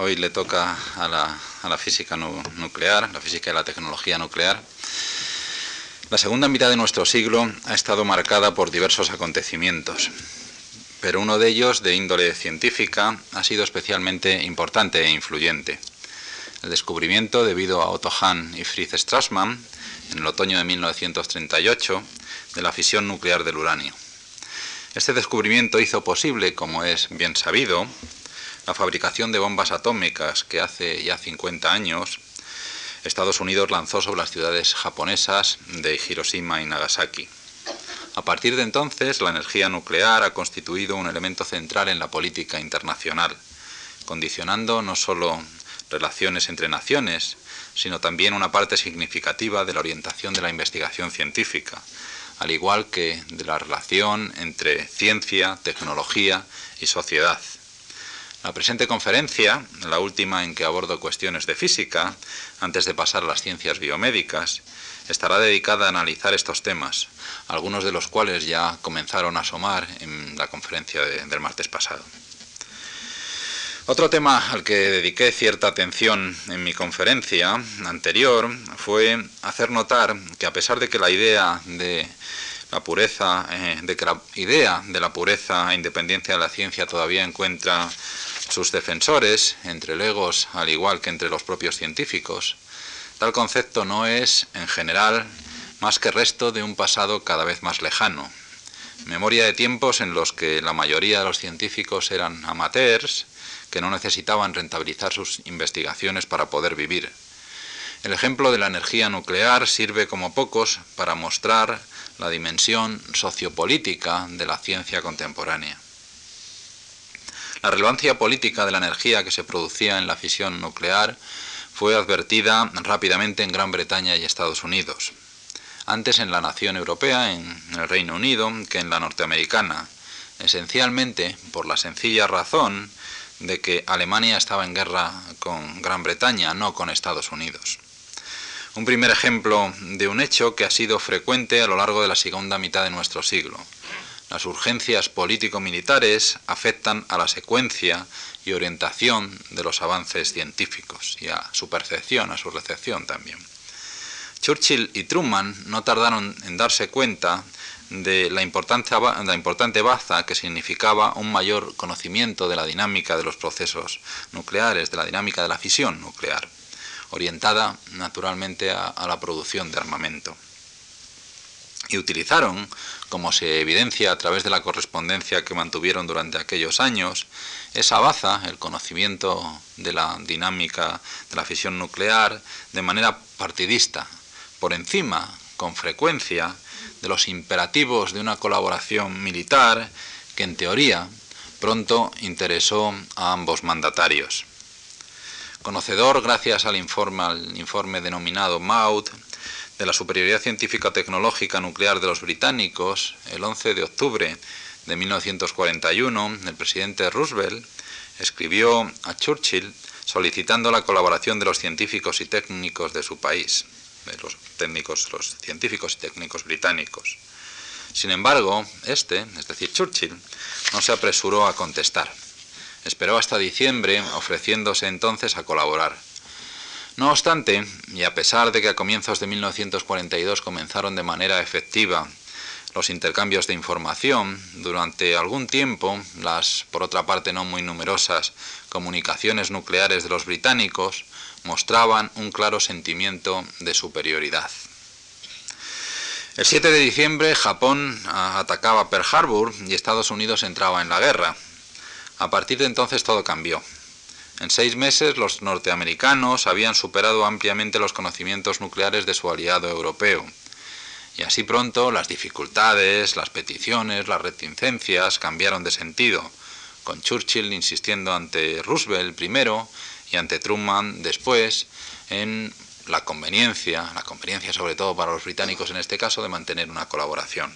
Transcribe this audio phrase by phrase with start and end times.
[0.00, 4.62] Hoy le toca a la, física nuclear, la física y la tecnología nuclear.
[6.08, 10.12] La segunda mitad de nuestro siglo ha estado marcada por diversos acontecimientos,
[11.00, 15.80] pero uno de ellos, de índole científica, ha sido especialmente importante e influyente.
[16.62, 19.58] El descubrimiento, debido a Otto Hahn y Fritz Strassmann,
[20.12, 22.02] en el otoño de 1938,
[22.54, 23.92] de la fisión nuclear del uranio.
[24.94, 27.88] Este descubrimiento hizo posible, como es bien sabido,
[28.68, 32.20] la fabricación de bombas atómicas que hace ya 50 años
[33.02, 37.26] Estados Unidos lanzó sobre las ciudades japonesas de Hiroshima y Nagasaki.
[38.14, 42.60] A partir de entonces, la energía nuclear ha constituido un elemento central en la política
[42.60, 43.34] internacional,
[44.04, 45.42] condicionando no solo
[45.88, 47.38] relaciones entre naciones,
[47.74, 51.80] sino también una parte significativa de la orientación de la investigación científica,
[52.38, 56.44] al igual que de la relación entre ciencia, tecnología
[56.82, 57.40] y sociedad.
[58.44, 62.14] La presente conferencia, la última en que abordo cuestiones de física,
[62.60, 64.62] antes de pasar a las ciencias biomédicas,
[65.08, 67.08] estará dedicada a analizar estos temas,
[67.48, 72.04] algunos de los cuales ya comenzaron a asomar en la conferencia del martes pasado.
[73.86, 77.54] Otro tema al que dediqué cierta atención en mi conferencia
[77.86, 82.06] anterior fue hacer notar que a pesar de que la idea de
[82.70, 83.96] la pureza, eh,
[84.34, 87.88] idea de la pureza e independencia de la ciencia todavía encuentra
[88.48, 92.56] sus defensores, entre legos al igual que entre los propios científicos,
[93.18, 95.26] tal concepto no es, en general,
[95.80, 98.30] más que resto de un pasado cada vez más lejano,
[99.06, 103.26] memoria de tiempos en los que la mayoría de los científicos eran amateurs,
[103.70, 107.10] que no necesitaban rentabilizar sus investigaciones para poder vivir.
[108.02, 111.80] El ejemplo de la energía nuclear sirve como pocos para mostrar
[112.18, 115.78] la dimensión sociopolítica de la ciencia contemporánea.
[117.62, 121.16] La relevancia política de la energía que se producía en la fisión nuclear
[121.74, 125.12] fue advertida rápidamente en Gran Bretaña y Estados Unidos,
[125.86, 129.88] antes en la nación europea, en el Reino Unido, que en la norteamericana,
[130.38, 132.90] esencialmente por la sencilla razón
[133.40, 137.78] de que Alemania estaba en guerra con Gran Bretaña, no con Estados Unidos.
[138.74, 142.14] Un primer ejemplo de un hecho que ha sido frecuente a lo largo de la
[142.14, 143.58] segunda mitad de nuestro siglo.
[144.30, 148.06] Las urgencias político-militares afectan a la secuencia
[148.44, 153.38] y orientación de los avances científicos y a su percepción, a su recepción también.
[154.40, 157.42] Churchill y Truman no tardaron en darse cuenta
[157.90, 164.00] de la, importante baza que significaba un mayor conocimiento de la dinámica de los procesos
[164.32, 166.48] nucleares, de la dinámica de la fisión nuclear
[167.10, 170.36] orientada naturalmente a, la producción de armamento.
[171.88, 172.68] Y utilizaron,
[173.08, 177.26] como se evidencia a través de la correspondencia que mantuvieron durante aquellos años,
[177.72, 179.40] esa baza, el conocimiento
[179.76, 182.42] de la dinámica de la fisión nuclear,
[182.72, 184.06] de manera partidista,
[184.58, 186.54] por encima, con frecuencia,
[187.00, 189.88] de los imperativos de una colaboración militar
[190.34, 191.08] que en teoría
[191.60, 194.44] pronto interesó a ambos mandatarios.
[195.62, 199.10] Conocedor, gracias al informe, denominado MAUT,
[199.78, 204.36] de la superioridad científica tecnológica nuclear de los británicos, el 11 de octubre
[204.86, 207.66] de 1941, el presidente Roosevelt
[208.18, 209.74] escribió a Churchill
[210.04, 213.66] solicitando la colaboración de los científicos y técnicos de su país,
[214.06, 217.18] de los técnicos, los científicos y técnicos británicos.
[217.92, 220.16] Sin embargo, este, es decir, Churchill,
[220.72, 222.10] no se apresuró a contestar.
[222.84, 225.96] Esperó hasta diciembre, ofreciéndose entonces a colaborar.
[226.96, 232.08] No obstante, y a pesar de que a comienzos de 1942 comenzaron de manera efectiva
[232.74, 238.32] los intercambios de información, durante algún tiempo las, por otra parte no muy numerosas,
[238.68, 241.04] comunicaciones nucleares de los británicos
[241.44, 244.50] mostraban un claro sentimiento de superioridad.
[246.36, 251.36] El 7 de diciembre Japón atacaba Pearl Harbor y Estados Unidos entraba en la guerra.
[252.18, 253.62] A partir de entonces todo cambió.
[254.40, 260.24] En seis meses los norteamericanos habían superado ampliamente los conocimientos nucleares de su aliado europeo.
[261.16, 266.28] Y así pronto las dificultades, las peticiones, las reticencias cambiaron de sentido,
[266.84, 269.68] con Churchill insistiendo ante Roosevelt primero
[270.12, 271.66] y ante Truman después
[272.10, 272.52] en
[272.86, 276.88] la conveniencia, la conveniencia sobre todo para los británicos en este caso, de mantener una
[276.88, 277.52] colaboración.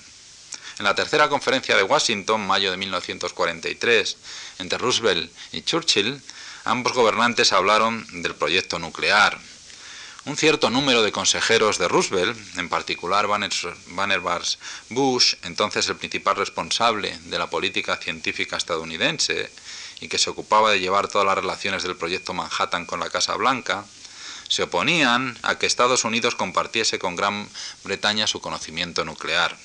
[0.79, 4.17] En la tercera conferencia de Washington, mayo de 1943,
[4.59, 6.21] entre Roosevelt y Churchill,
[6.65, 9.39] ambos gobernantes hablaron del proyecto nuclear.
[10.25, 14.43] Un cierto número de consejeros de Roosevelt, en particular Vannevar
[14.89, 19.51] Bush, entonces el principal responsable de la política científica estadounidense,
[20.01, 23.35] y que se ocupaba de llevar todas las relaciones del proyecto Manhattan con la Casa
[23.37, 23.85] Blanca,
[24.49, 27.49] se oponían a que Estados Unidos compartiese con Gran
[27.85, 29.57] Bretaña su conocimiento nuclear,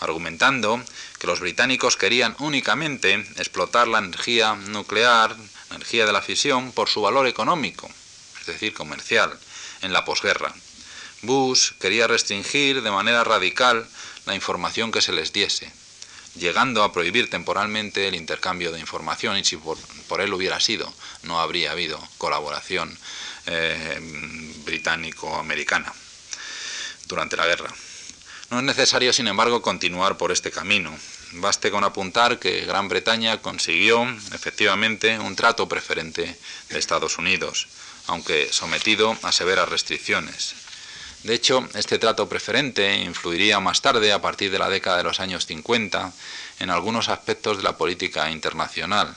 [0.00, 0.82] argumentando
[1.18, 5.36] que los británicos querían únicamente explotar la energía nuclear,
[5.68, 7.88] la energía de la fisión, por su valor económico,
[8.40, 9.38] es decir, comercial,
[9.82, 10.54] en la posguerra.
[11.22, 13.86] Bush quería restringir de manera radical
[14.26, 15.70] la información que se les diese,
[16.34, 19.78] llegando a prohibir temporalmente el intercambio de información y si por,
[20.20, 20.92] él hubiera sido,
[21.22, 22.96] no habría habido colaboración
[23.46, 23.98] eh,
[24.64, 25.92] británico-americana
[27.06, 27.74] durante la guerra.
[28.50, 30.92] No es necesario, sin embargo, continuar por este camino.
[31.34, 34.02] Baste con apuntar que Gran Bretaña consiguió,
[34.34, 36.36] efectivamente, un trato preferente
[36.68, 37.68] de Estados Unidos,
[38.08, 40.56] aunque sometido a severas restricciones.
[41.22, 45.20] De hecho, este trato preferente influiría más tarde, a partir de la década de los
[45.20, 46.12] años 50,
[46.58, 49.14] en algunos aspectos de la política internacional,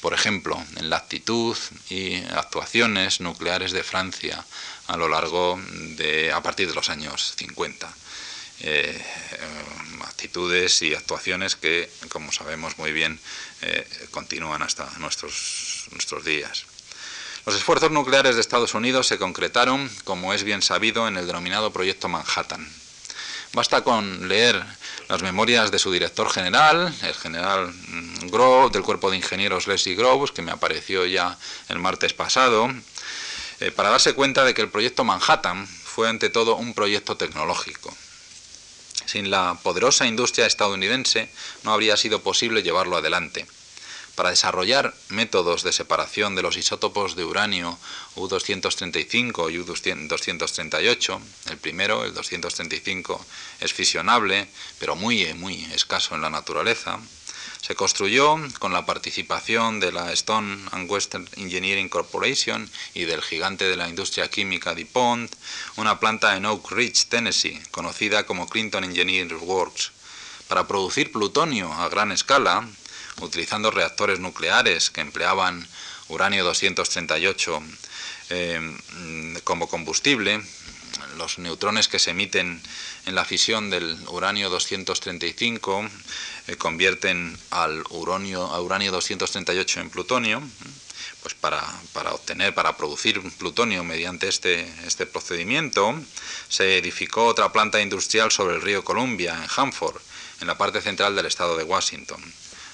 [0.00, 1.56] por ejemplo, en la actitud
[1.90, 4.44] y actuaciones nucleares de Francia
[4.88, 5.60] a lo largo
[5.96, 7.94] de, a partir de los años 50.
[8.60, 9.04] Eh,
[10.24, 13.20] actitudes y actuaciones que, como sabemos muy bien,
[13.60, 16.64] eh, continúan hasta nuestros, nuestros días.
[17.44, 21.72] Los esfuerzos nucleares de Estados Unidos se concretaron, como es bien sabido, en el denominado
[21.72, 22.66] Proyecto Manhattan.
[23.52, 24.64] Basta con leer
[25.08, 29.94] las memorias de su director general, el general mm, Grove, del cuerpo de ingenieros Leslie
[29.94, 32.72] Groves, que me apareció ya el martes pasado,
[33.60, 37.94] eh, para darse cuenta de que el proyecto Manhattan fue ante todo un proyecto tecnológico.
[39.06, 41.28] Sin la poderosa industria estadounidense
[41.62, 43.46] no habría sido posible llevarlo adelante
[44.14, 47.78] para desarrollar métodos de separación de los isótopos de uranio
[48.16, 51.20] U-235 y U-238.
[51.50, 53.24] El primero, el 235,
[53.60, 54.48] es fisionable,
[54.78, 57.00] pero muy, muy escaso en la naturaleza.
[57.66, 63.64] Se construyó con la participación de la Stone and Western Engineering Corporation y del gigante
[63.64, 65.34] de la industria química DuPont,
[65.76, 69.92] una planta en Oak Ridge, Tennessee, conocida como Clinton Engineering Works.
[70.46, 72.68] Para producir plutonio a gran escala,
[73.22, 75.66] utilizando reactores nucleares que empleaban
[76.08, 77.62] uranio 238
[78.28, 78.76] eh,
[79.42, 80.42] como combustible,
[81.16, 82.62] los neutrones que se emiten
[83.06, 85.88] en la fisión del uranio 235
[86.46, 90.42] eh, convierten al uranio, a uranio 238 en plutonio,
[91.22, 91.62] pues para,
[91.92, 95.94] para, obtener, para producir plutonio mediante este, este procedimiento,
[96.48, 100.00] se edificó otra planta industrial sobre el río Columbia, en Hanford,
[100.40, 102.22] en la parte central del estado de Washington.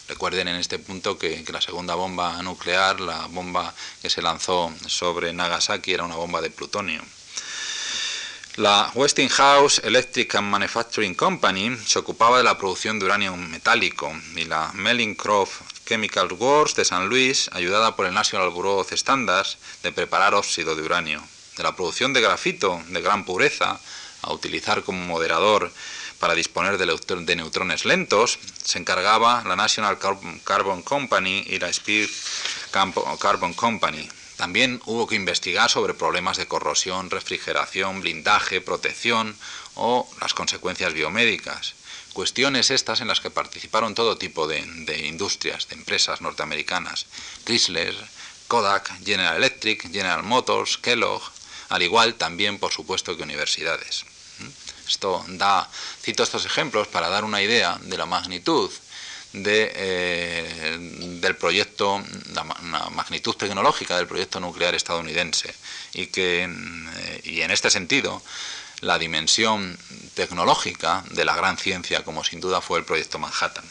[0.08, 3.72] Recuerden en este punto que, la segunda bomba nuclear, la bomba
[4.02, 7.00] que se lanzó sobre Nagasaki, era una bomba de plutonio.
[8.60, 14.44] La Westinghouse Electric and Manufacturing Company se ocupaba de la producción de uranio metálico y
[14.44, 19.92] la Mellincroft Chemical Works de San Luis, ayudada por el National Bureau of Standards, de
[19.92, 21.22] preparar óxido de uranio.
[21.56, 23.80] De la producción de grafito de gran pureza,
[24.20, 25.72] a utilizar como moderador
[26.18, 29.98] para disponer de, neutrones lentos, se encargaba la National
[30.44, 32.10] Carbon Company y la Speed
[32.70, 34.06] Carbon Company.
[34.40, 39.37] También hubo que investigar sobre problemas de corrosión, refrigeración, blindaje, protección
[39.75, 41.75] o las consecuencias biomédicas.
[42.14, 44.60] Cuestiones estas en las que participaron todo tipo de,
[45.04, 47.04] industrias, de empresas norteamericanas,
[47.44, 47.94] Chrysler,
[48.48, 51.22] Kodak, General Electric, General Motors, Kellogg,
[51.68, 54.06] al igual también, por supuesto, que universidades.
[54.88, 55.68] Esto da,
[56.00, 58.70] cito estos ejemplos para dar una idea de la magnitud
[59.32, 60.76] de, eh,
[61.20, 62.44] del proyecto, la,
[62.90, 65.54] magnitud tecnológica del proyecto nuclear estadounidense
[65.94, 68.22] y que, eh, y en este sentido,
[68.80, 69.78] la dimensión
[70.14, 73.64] tecnológica de la gran ciencia, como sin duda fue el proyecto Manhattan.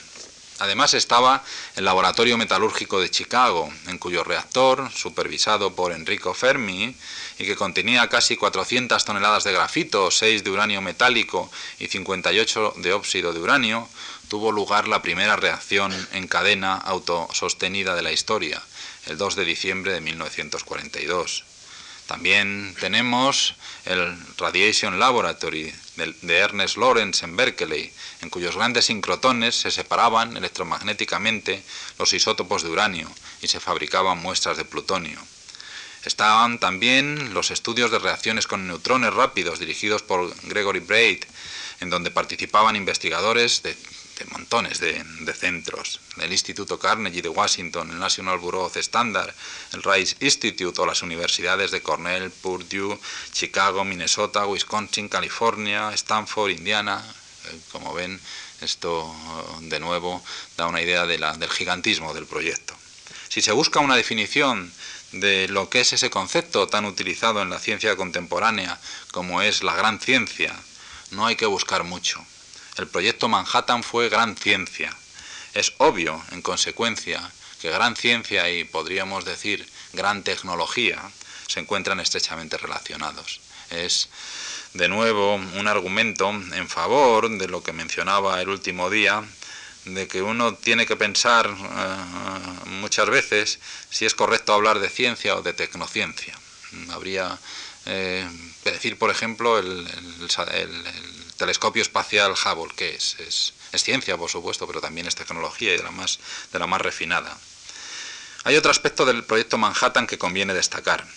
[0.59, 1.41] Además estaba
[1.77, 6.93] el Laboratorio Metalúrgico de Chicago, en cuyo reactor, supervisado por Enrico Fermi,
[7.37, 11.49] y que contenía casi 400 toneladas de grafito, 6 de uranio metálico
[11.79, 13.87] y 58 de óxido de uranio,
[14.29, 18.62] tuvo lugar la primera reacción en cadena autosostenida de la historia,
[19.07, 21.43] el 2 de diciembre de 1942.
[22.05, 23.55] También tenemos
[23.86, 31.63] el Radiation Laboratory de Ernest Lawrence en Berkeley, en cuyos grandes sincrotones se separaban electromagnéticamente
[31.98, 35.19] los isótopos de uranio y se fabricaban muestras de plutonio.
[36.05, 41.25] Estaban también los estudios de reacciones con neutrones rápidos dirigidos por Gregory Braid,
[41.81, 43.75] en donde participaban investigadores de,
[44.25, 49.33] montones de, centros, el Instituto Carnegie de Washington, el National Bureau of Standards,
[49.73, 52.99] el Rice Institute o las universidades de Cornell, Purdue,
[53.31, 57.03] Chicago, Minnesota, Wisconsin, California, Stanford, Indiana.
[57.45, 58.19] Eh, como ven,
[58.61, 59.15] esto
[59.61, 60.23] de nuevo
[60.57, 62.75] da una idea del gigantismo del proyecto.
[63.29, 64.71] Si se busca una definición
[65.11, 68.79] de lo que es ese concepto tan utilizado en la ciencia contemporánea
[69.11, 70.55] como es la gran ciencia,
[71.11, 72.23] no hay que buscar mucho.
[72.79, 74.95] El proyecto Manhattan fue gran ciencia.
[75.53, 81.01] Es obvio, en consecuencia, que gran ciencia y podríamos decir gran tecnología
[81.45, 83.41] se encuentran estrechamente relacionados.
[83.69, 84.07] Es
[84.74, 89.25] de nuevo un argumento en favor de lo que mencionaba el último día,
[89.83, 93.59] de que uno tiene que pensar eh, muchas veces
[93.89, 96.33] si es correcto hablar de ciencia o de tecnociencia.
[96.91, 97.38] Habría
[97.88, 98.25] eh,
[98.63, 99.86] que decir, por ejemplo, el,
[101.39, 105.84] telescopio espacial Hubble, es, es, es, ciencia, por supuesto, pero también es tecnología y de
[105.84, 106.19] la, más,
[106.53, 107.36] de la más refinada.
[108.43, 111.08] Hay otro aspecto del proyecto Manhattan que conviene destacar.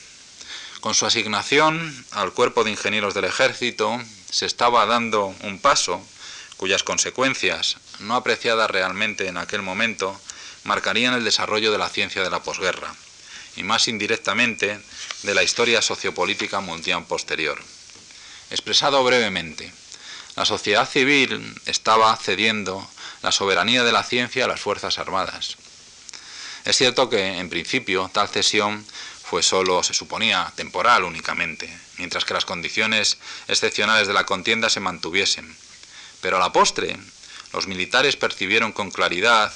[0.80, 4.00] Con su asignación al cuerpo de ingenieros del ejército
[4.30, 6.02] se estaba dando un paso
[6.56, 10.18] cuyas consecuencias, no apreciadas realmente en aquel momento,
[10.64, 12.94] marcarían el desarrollo de la ciencia de la posguerra
[13.56, 14.80] y más indirectamente
[15.24, 17.60] de la historia sociopolítica mundial posterior.
[18.50, 19.72] Expresado brevemente,
[20.36, 22.88] la sociedad civil estaba cediendo
[23.22, 25.56] la soberanía de la ciencia a las Fuerzas Armadas.
[26.64, 28.84] Es cierto que, en principio, tal cesión
[29.24, 34.80] fue solo, se suponía, temporal únicamente, mientras que las condiciones excepcionales de la contienda se
[34.80, 35.56] mantuviesen,
[36.20, 36.96] pero a la postre,
[37.52, 39.52] los militares percibieron con claridad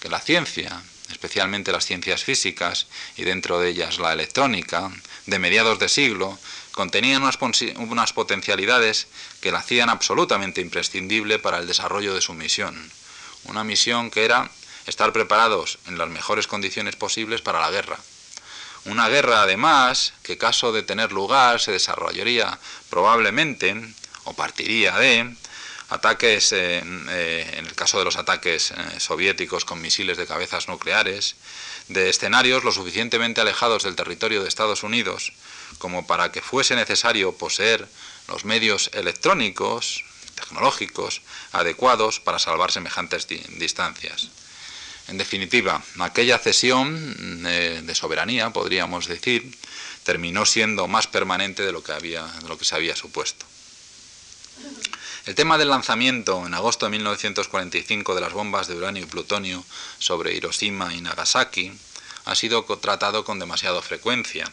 [0.00, 4.90] que la ciencia, especialmente las ciencias físicas y dentro de ellas la electrónica,
[5.26, 6.38] de mediados de siglo,
[6.74, 9.06] contenían unas, potencialidades
[9.40, 12.90] que la hacían absolutamente imprescindible para el desarrollo de su misión.
[13.44, 14.50] Una misión que era
[14.86, 17.98] estar preparados en las mejores condiciones posibles para la guerra.
[18.86, 22.58] Una guerra, además, que caso de tener lugar se desarrollaría
[22.90, 23.74] probablemente,
[24.24, 25.32] o partiría de,
[25.90, 31.36] ataques, eh, en el caso de los ataques eh, soviéticos con misiles de cabezas nucleares,
[31.88, 35.32] de escenarios lo suficientemente alejados del territorio de Estados Unidos
[35.78, 37.88] como para que fuese necesario poseer
[38.28, 40.04] los medios electrónicos,
[40.34, 44.30] tecnológicos, adecuados para salvar semejantes distancias.
[45.08, 49.56] En definitiva, aquella cesión eh, de soberanía, podríamos decir,
[50.02, 53.44] terminó siendo más permanente de lo que, había, de lo que se había supuesto.
[55.26, 59.64] El tema del lanzamiento en agosto de 1945 de las bombas de uranio y plutonio
[59.98, 61.72] sobre Hiroshima y Nagasaki
[62.26, 64.50] ha sido tratado con demasiada frecuencia,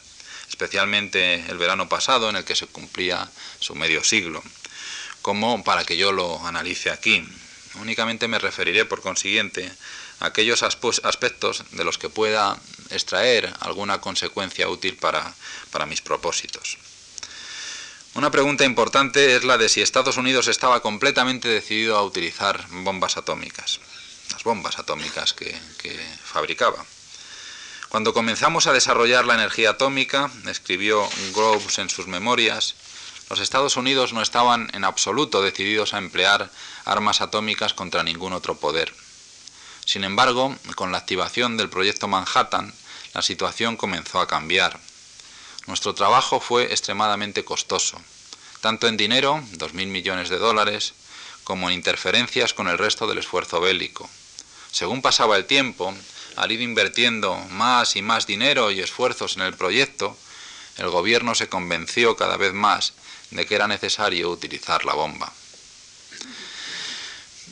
[0.51, 4.43] especialmente el verano pasado en el que se cumplía su medio siglo,
[5.21, 7.25] como para que yo lo analice aquí.
[7.75, 9.71] Únicamente me referiré, por consiguiente,
[10.19, 15.33] a aquellos aspectos de los que pueda extraer alguna consecuencia útil para,
[15.71, 16.77] para mis propósitos.
[18.13, 23.15] Una pregunta importante es la de si Estados Unidos estaba completamente decidido a utilizar bombas
[23.15, 23.79] atómicas,
[24.33, 25.57] las bombas atómicas que,
[26.25, 26.85] fabricaba.
[27.91, 32.75] Cuando comenzamos a desarrollar la energía atómica, escribió Groves en sus memorias,
[33.29, 36.49] los Estados Unidos no estaban en absoluto decididos a emplear
[36.85, 38.95] armas atómicas contra ningún otro poder.
[39.85, 42.73] Sin embargo, con la activación del proyecto Manhattan,
[43.13, 44.79] la situación comenzó a cambiar.
[45.67, 47.99] Nuestro trabajo fue extremadamente costoso,
[48.61, 50.93] tanto en dinero, 2.000 millones de dólares,
[51.43, 54.09] como en interferencias con el resto del esfuerzo bélico.
[54.71, 55.93] Según pasaba el tiempo,
[56.35, 60.17] al ir invirtiendo más y más dinero y esfuerzos en el proyecto,
[60.77, 62.93] el gobierno se convenció cada vez más
[63.31, 65.31] de que era necesario utilizar la bomba.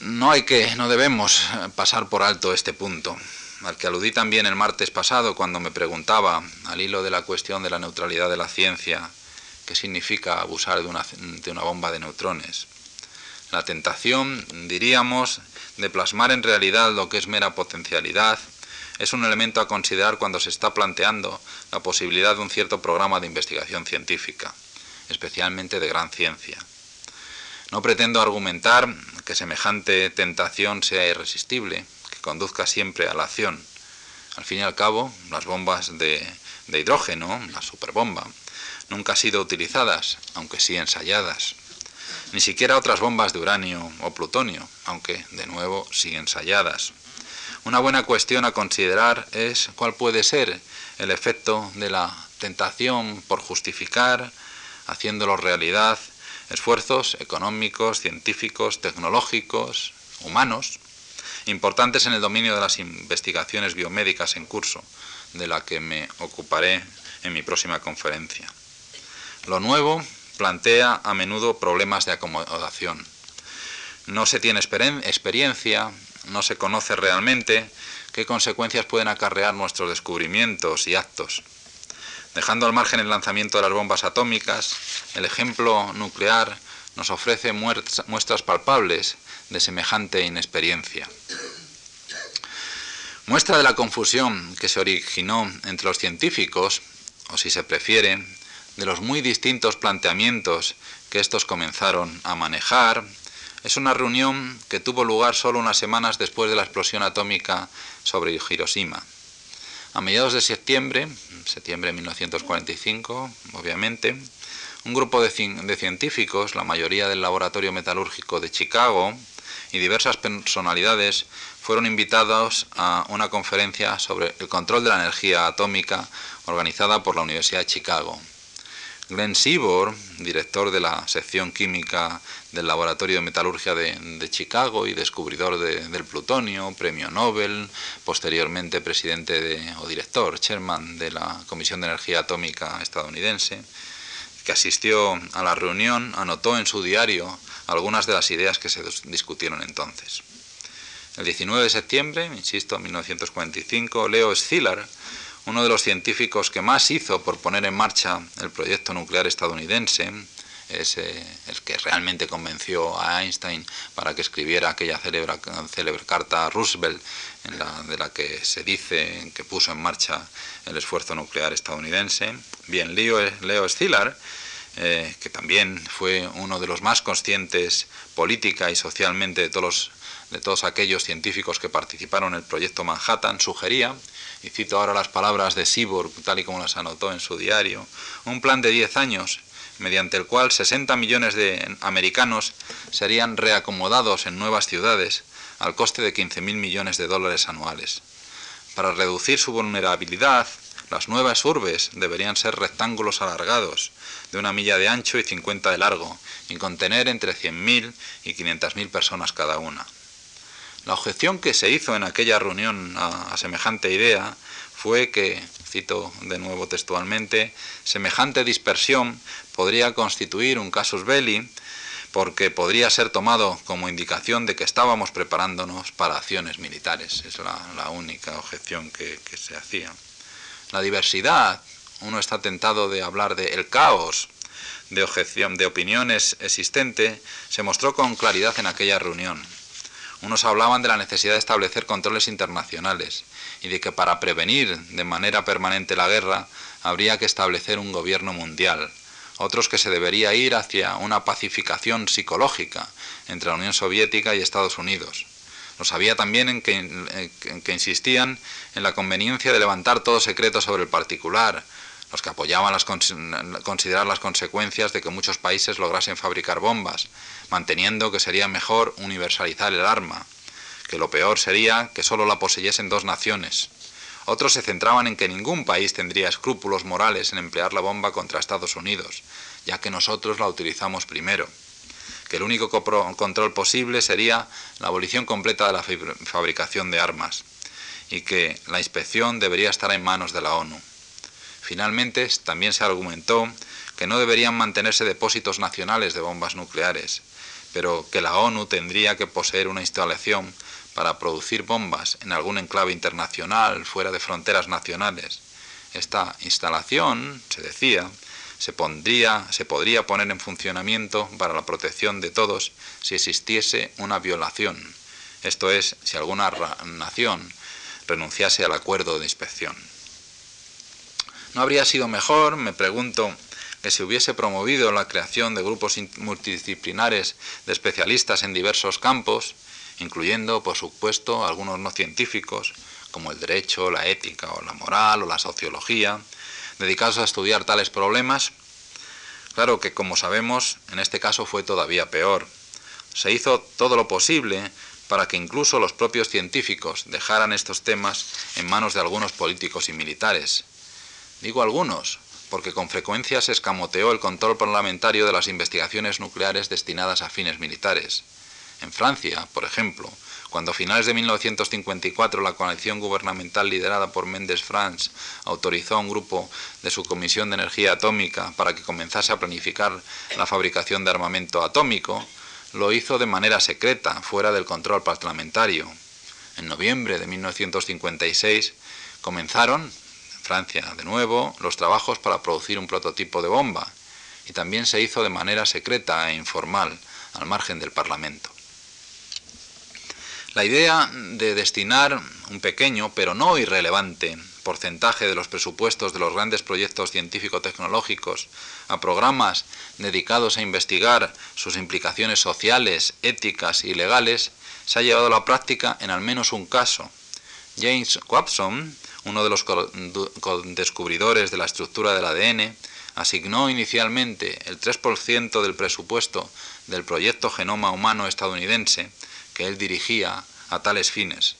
[0.01, 1.41] No hay que, no debemos
[1.75, 3.17] pasar por alto este punto
[3.63, 7.61] al que aludí también el martes pasado cuando me preguntaba, al hilo de la cuestión
[7.63, 9.09] de la neutralidad de la ciencia,
[9.65, 12.67] qué significa abusar de una, de una bomba de neutrones.
[13.51, 15.41] La tentación, diríamos,
[15.77, 18.39] de plasmar en realidad lo que es mera potencialidad
[18.99, 21.41] es un elemento a considerar cuando se está planteando
[21.71, 24.53] la posibilidad de un cierto programa de investigación científica,
[25.07, 26.57] especialmente de gran ciencia.
[27.71, 28.93] No pretendo argumentar
[29.25, 31.85] que semejante tentación sea irresistible,
[32.21, 33.63] conduzca siempre a la acción.
[34.35, 36.25] Al fin y al cabo, las bombas de,
[36.67, 38.27] de hidrógeno, la superbomba,
[38.89, 41.55] nunca han sido utilizadas, aunque sí ensayadas.
[42.33, 46.93] Ni siquiera otras bombas de uranio o plutonio, aunque de nuevo sí ensayadas.
[47.65, 50.59] Una buena cuestión a considerar es cuál puede ser
[50.97, 54.31] el efecto de la tentación por justificar,
[54.87, 55.99] haciéndolo realidad,
[56.49, 60.79] esfuerzos económicos, científicos, tecnológicos, humanos,
[61.45, 64.83] importantes en el dominio de las investigaciones biomédicas en curso,
[65.33, 66.83] de la que me ocuparé
[67.23, 68.51] en mi próxima conferencia.
[69.47, 70.03] Lo nuevo
[70.37, 73.05] plantea a menudo problemas de acomodación.
[74.07, 75.91] No se tiene experiencia,
[76.25, 77.69] no se conoce realmente
[78.11, 81.43] qué consecuencias pueden acarrear nuestros descubrimientos y actos.
[82.35, 84.75] Dejando al margen el lanzamiento de las bombas atómicas,
[85.15, 86.57] el ejemplo nuclear
[86.95, 89.17] nos ofrece muestras palpables
[89.49, 91.07] de semejante inexperiencia.
[93.25, 96.81] Muestra de la confusión que se originó entre los científicos,
[97.29, 98.25] o si se prefiere,
[98.75, 100.75] de los muy distintos planteamientos
[101.09, 103.03] que estos comenzaron a manejar,
[103.63, 107.69] es una reunión que tuvo lugar solo unas semanas después de la explosión atómica
[108.03, 109.03] sobre Hiroshima.
[109.93, 111.07] A mediados de septiembre,
[111.45, 114.15] septiembre de 1945, obviamente,
[114.85, 119.13] un grupo de, científicos, la mayoría del Laboratorio Metalúrgico de Chicago,
[119.71, 121.25] y diversas personalidades
[121.61, 126.07] fueron invitados a una conferencia sobre el control de la energía atómica
[126.45, 128.19] organizada por la Universidad de Chicago.
[129.09, 135.57] Glenn Seaborg, director de la sección química del Laboratorio de Metalurgia de, Chicago y descubridor
[135.57, 137.67] del plutonio, premio Nobel,
[138.05, 143.63] posteriormente presidente o director, chairman de la Comisión de Energía Atómica estadounidense,
[144.45, 147.35] que asistió a la reunión, anotó en su diario
[147.65, 150.21] algunas de las ideas que se discutieron entonces.
[151.17, 154.85] El 19 de septiembre, insisto, 1945, Leo Szilard
[155.49, 160.11] uno de los científicos que más hizo por poner en marcha el proyecto nuclear estadounidense,
[160.69, 163.65] es eh, el que realmente convenció a Einstein
[163.95, 167.01] para que escribiera aquella célebre, carta a Roosevelt,
[167.45, 170.21] en la, de la que se dice que puso en marcha
[170.67, 172.35] el esfuerzo nuclear estadounidense.
[172.67, 174.13] Bien, Leo, Leo Szilard,
[174.77, 179.89] eh, que también fue uno de los más conscientes política y socialmente de todos,
[180.29, 183.95] de todos aquellos científicos que participaron en el proyecto Manhattan, sugería
[184.43, 187.85] y cito ahora las palabras de Seaborg, tal y como las anotó en su diario,
[188.25, 189.41] un plan de 10 años
[189.79, 192.53] mediante el cual 60 millones de americanos
[192.91, 195.23] serían reacomodados en nuevas ciudades
[195.59, 198.01] al coste de 15.000 millones de dólares anuales.
[198.75, 200.47] Para reducir su vulnerabilidad,
[200.89, 203.91] las nuevas urbes deberían ser rectángulos alargados,
[204.31, 206.17] de una milla de ancho y 50 de largo,
[206.49, 209.85] y contener entre 100.000 y 500.000 personas cada una.
[210.89, 214.35] La objeción que se hizo en aquella reunión a, semejante idea
[214.75, 219.21] fue que, cito de nuevo textualmente, semejante dispersión
[219.55, 221.47] podría constituir un casus belli
[222.11, 227.23] porque podría ser tomado como indicación de que estábamos preparándonos para acciones militares.
[227.23, 229.93] Es la, única objeción que, se hacía.
[230.71, 231.61] La diversidad,
[232.01, 234.27] uno está tentado de hablar de el caos
[234.89, 239.39] de objeción, de opiniones existente, se mostró con claridad en aquella reunión.
[240.21, 243.23] Unos hablaban de la necesidad de establecer controles internacionales
[243.61, 246.47] y de que para prevenir de manera permanente la guerra
[246.83, 248.91] habría que establecer un gobierno mundial.
[249.37, 252.89] Otros que se debería ir hacia una pacificación psicológica
[253.29, 255.25] entre la Unión Soviética y Estados Unidos.
[255.77, 258.37] Los había también en que insistían
[258.75, 261.63] en la conveniencia de levantar todo secreto sobre el particular,
[262.11, 267.07] los que apoyaban las, considerar las consecuencias de que muchos países lograsen fabricar bombas,
[267.49, 270.25] manteniendo que sería mejor universalizar el arma,
[270.87, 273.69] que lo peor sería que solo la poseyesen dos naciones.
[274.25, 278.39] Otros se centraban en que ningún país tendría escrúpulos morales en emplear la bomba contra
[278.39, 279.23] Estados Unidos,
[279.65, 281.47] ya que nosotros la utilizamos primero,
[282.27, 284.47] que el único control posible sería
[284.79, 287.43] la abolición completa de la fabricación de armas,
[288.09, 290.79] y que la inspección debería estar en manos de la ONU.
[291.69, 293.47] Finalmente, también se argumentó
[293.95, 297.21] que no deberían mantenerse depósitos nacionales de bombas nucleares,
[297.73, 300.51] pero que la ONU tendría que poseer una instalación
[300.95, 305.41] para producir bombas en algún enclave internacional fuera de fronteras nacionales.
[305.93, 308.09] Esta instalación, se decía,
[308.57, 314.17] se, pondría, se podría poner en funcionamiento para la protección de todos si existiese una
[314.17, 314.75] violación,
[315.43, 316.51] esto es, si alguna
[316.83, 317.47] nación
[318.07, 319.88] renunciase al acuerdo de inspección.
[321.53, 323.35] ¿No habría sido mejor, me pregunto,
[323.81, 327.35] que se hubiese promovido la creación de grupos multidisciplinares
[327.65, 329.55] de especialistas en diversos campos,
[329.99, 332.73] incluyendo, por supuesto, algunos no científicos,
[333.11, 336.19] como el derecho, la ética o la moral o la sociología,
[336.77, 338.51] dedicados a estudiar tales problemas?
[339.55, 342.47] Claro que, como sabemos, en este caso fue todavía peor.
[343.13, 344.71] Se hizo todo lo posible
[345.07, 349.93] para que incluso los propios científicos dejaran estos temas en manos de algunos políticos y
[349.93, 350.65] militares,
[351.41, 357.21] Digo algunos, porque con frecuencia se escamoteó el control parlamentario de las investigaciones nucleares destinadas
[357.21, 358.23] a fines militares.
[358.81, 360.09] En Francia, por ejemplo,
[360.49, 365.11] cuando a finales de 1954 la coalición gubernamental liderada por Méndez France
[365.45, 366.49] autorizó a un grupo
[366.81, 370.01] de su Comisión de Energía Atómica para que comenzase a planificar
[370.37, 372.25] la fabricación de armamento atómico,
[372.73, 375.89] lo hizo de manera secreta, fuera del control parlamentario.
[376.57, 378.73] En noviembre de 1956
[379.21, 379.91] comenzaron, en
[380.41, 383.87] Francia de nuevo, los trabajos para producir un prototipo de bomba,
[384.47, 386.97] y también se hizo de manera secreta e informal,
[387.33, 388.49] al margen del Parlamento.
[390.53, 396.33] La idea de destinar un pequeño, pero no irrelevante, porcentaje de los presupuestos de los
[396.33, 398.47] grandes proyectos científico-tecnológicos
[398.87, 399.65] a programas
[399.99, 404.51] dedicados a investigar sus implicaciones sociales, éticas y legales,
[404.85, 407.09] se ha llevado a la práctica en al menos un caso.
[407.79, 409.65] James Watson, uno de los
[410.75, 412.75] descubridores de la estructura del ADN,
[413.15, 416.49] asignó inicialmente el 3% del presupuesto
[416.87, 419.11] del proyecto Genoma Humano estadounidense
[419.53, 421.55] que él dirigía a tales fines,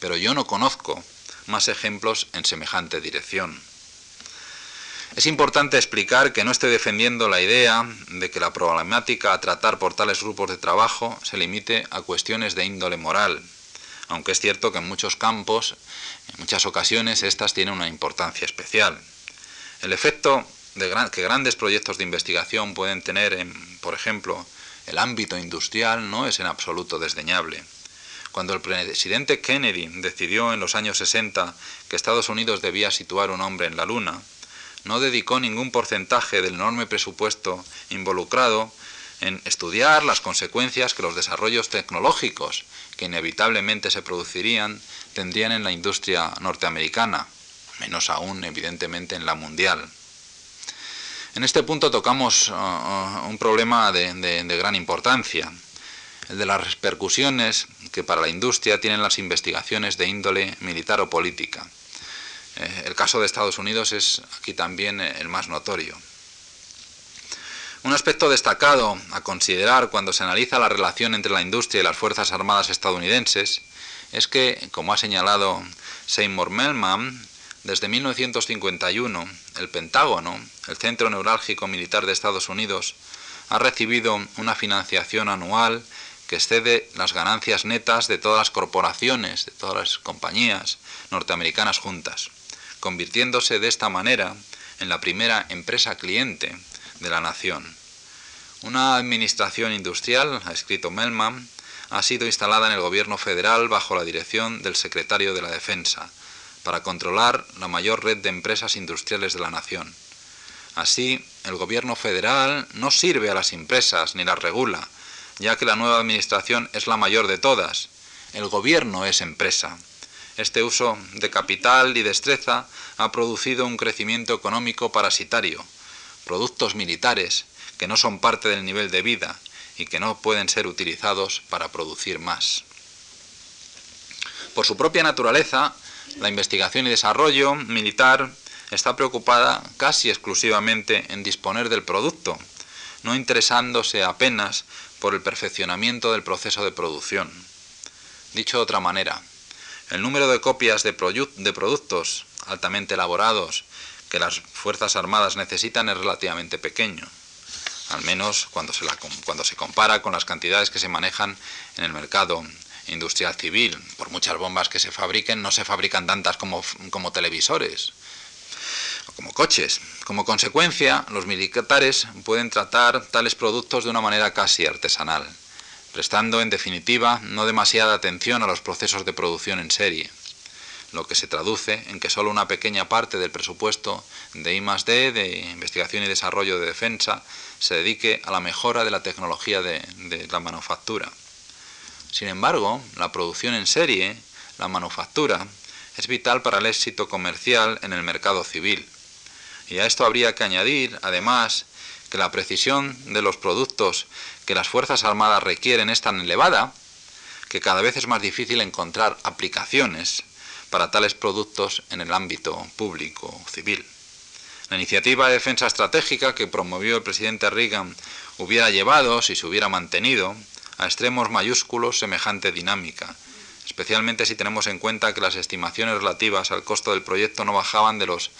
[0.00, 1.02] pero yo no conozco
[1.46, 3.58] más ejemplos en semejante dirección.
[5.16, 9.78] Es importante explicar que no estoy defendiendo la idea de que la problemática a tratar
[9.78, 13.42] por tales grupos de trabajo se limite a cuestiones de índole moral,
[14.08, 15.76] aunque es cierto que en muchos campos,
[16.32, 19.00] en muchas ocasiones, estas tienen una importancia especial.
[19.82, 24.46] El efecto de que grandes proyectos de investigación pueden tener en, por ejemplo,
[24.86, 27.62] el ámbito industrial no es en absoluto desdeñable.
[28.32, 31.54] Cuando el presidente Kennedy decidió en los años 60
[31.88, 34.20] que Estados Unidos debía situar un hombre en la Luna,
[34.84, 38.72] no dedicó ningún porcentaje del enorme presupuesto involucrado
[39.20, 42.64] en estudiar las consecuencias que los desarrollos tecnológicos
[42.96, 44.80] que inevitablemente se producirían
[45.12, 47.26] tendrían en la industria norteamericana,
[47.80, 49.88] menos aún evidentemente en la mundial.
[51.34, 55.52] En este punto tocamos uh, uh, un problema de, gran importancia,
[56.28, 61.10] el de las repercusiones que para la industria tienen las investigaciones de índole militar o
[61.10, 61.66] política.
[62.56, 65.96] Eh, el caso de Estados Unidos es aquí también eh, el más notorio.
[67.88, 71.96] Un aspecto destacado a considerar cuando se analiza la relación entre la industria y las
[71.96, 73.62] Fuerzas Armadas estadounidenses
[74.12, 75.62] es que, como ha señalado
[76.04, 77.26] Seymour Melman,
[77.64, 82.94] desde 1951, el Pentágono, el Centro Neurálgico Militar de Estados Unidos,
[83.48, 85.82] ha recibido una financiación anual
[86.26, 90.76] que excede las ganancias netas de todas las corporaciones, de todas las compañías
[91.10, 92.28] norteamericanas juntas,
[92.80, 94.36] convirtiéndose de esta manera
[94.78, 96.54] en la primera empresa cliente
[97.00, 97.77] de la nación.
[98.62, 101.48] Una administración industrial, ha escrito Melman,
[101.90, 106.10] ha sido instalada en el gobierno federal bajo la dirección del secretario de la Defensa,
[106.64, 109.94] para controlar la mayor red de empresas industriales de la nación.
[110.74, 114.88] Así, el gobierno federal no sirve a las empresas ni las regula,
[115.38, 117.88] ya que la nueva administración es la mayor de todas.
[118.32, 119.78] El gobierno es empresa.
[120.36, 122.66] Este uso de capital y destreza
[122.96, 125.64] ha producido un crecimiento económico parasitario,
[126.24, 127.44] productos militares
[127.78, 129.38] que no son parte del nivel de vida
[129.76, 132.64] y que no pueden ser utilizados para producir más.
[134.54, 135.74] Por su propia naturaleza,
[136.16, 138.30] la investigación y desarrollo militar
[138.70, 142.36] está preocupada casi exclusivamente en disponer del producto,
[143.04, 144.64] no interesándose apenas
[144.98, 147.30] por el perfeccionamiento del proceso de producción.
[148.34, 149.22] Dicho de otra manera,
[149.90, 153.64] el número de copias de, de productos altamente elaborados
[154.10, 157.06] que las Fuerzas Armadas necesitan es relativamente pequeño,
[157.90, 158.86] al menos cuando se,
[159.24, 161.36] cuando se compara con las cantidades que se manejan
[161.76, 162.44] en el mercado
[162.88, 163.76] industrial civil.
[163.96, 167.92] Por muchas bombas que se fabriquen, no se fabrican tantas como, como televisores
[169.06, 169.80] o como coches.
[170.04, 175.28] Como consecuencia, los militares pueden tratar tales productos de una manera casi artesanal,
[175.92, 180.10] prestando en definitiva no demasiada atención a los procesos de producción en serie
[180.92, 185.38] lo que se traduce en que solo una pequeña parte del presupuesto de I+D, de
[185.50, 187.22] investigación y desarrollo de defensa,
[187.58, 191.12] se dedique a la mejora de la tecnología de, de la manufactura.
[192.10, 194.16] Sin embargo, la producción en serie,
[194.58, 195.46] la manufactura,
[195.96, 198.88] es vital para el éxito comercial en el mercado civil.
[199.68, 201.66] Y a esto habría que añadir, además,
[202.08, 204.06] que la precisión de los productos
[204.46, 206.72] que las Fuerzas Armadas requieren es tan elevada
[207.48, 210.22] que cada vez es más difícil encontrar aplicaciones
[210.70, 213.84] para tales productos en el ámbito público civil.
[214.70, 217.96] La iniciativa de defensa estratégica que promovió el presidente Reagan
[218.36, 220.36] hubiera llevado, si se hubiera mantenido,
[220.76, 223.16] a extremos mayúsculos semejante dinámica,
[223.64, 227.98] especialmente si tenemos en cuenta que las estimaciones relativas al costo del proyecto no bajaban
[227.98, 228.30] de los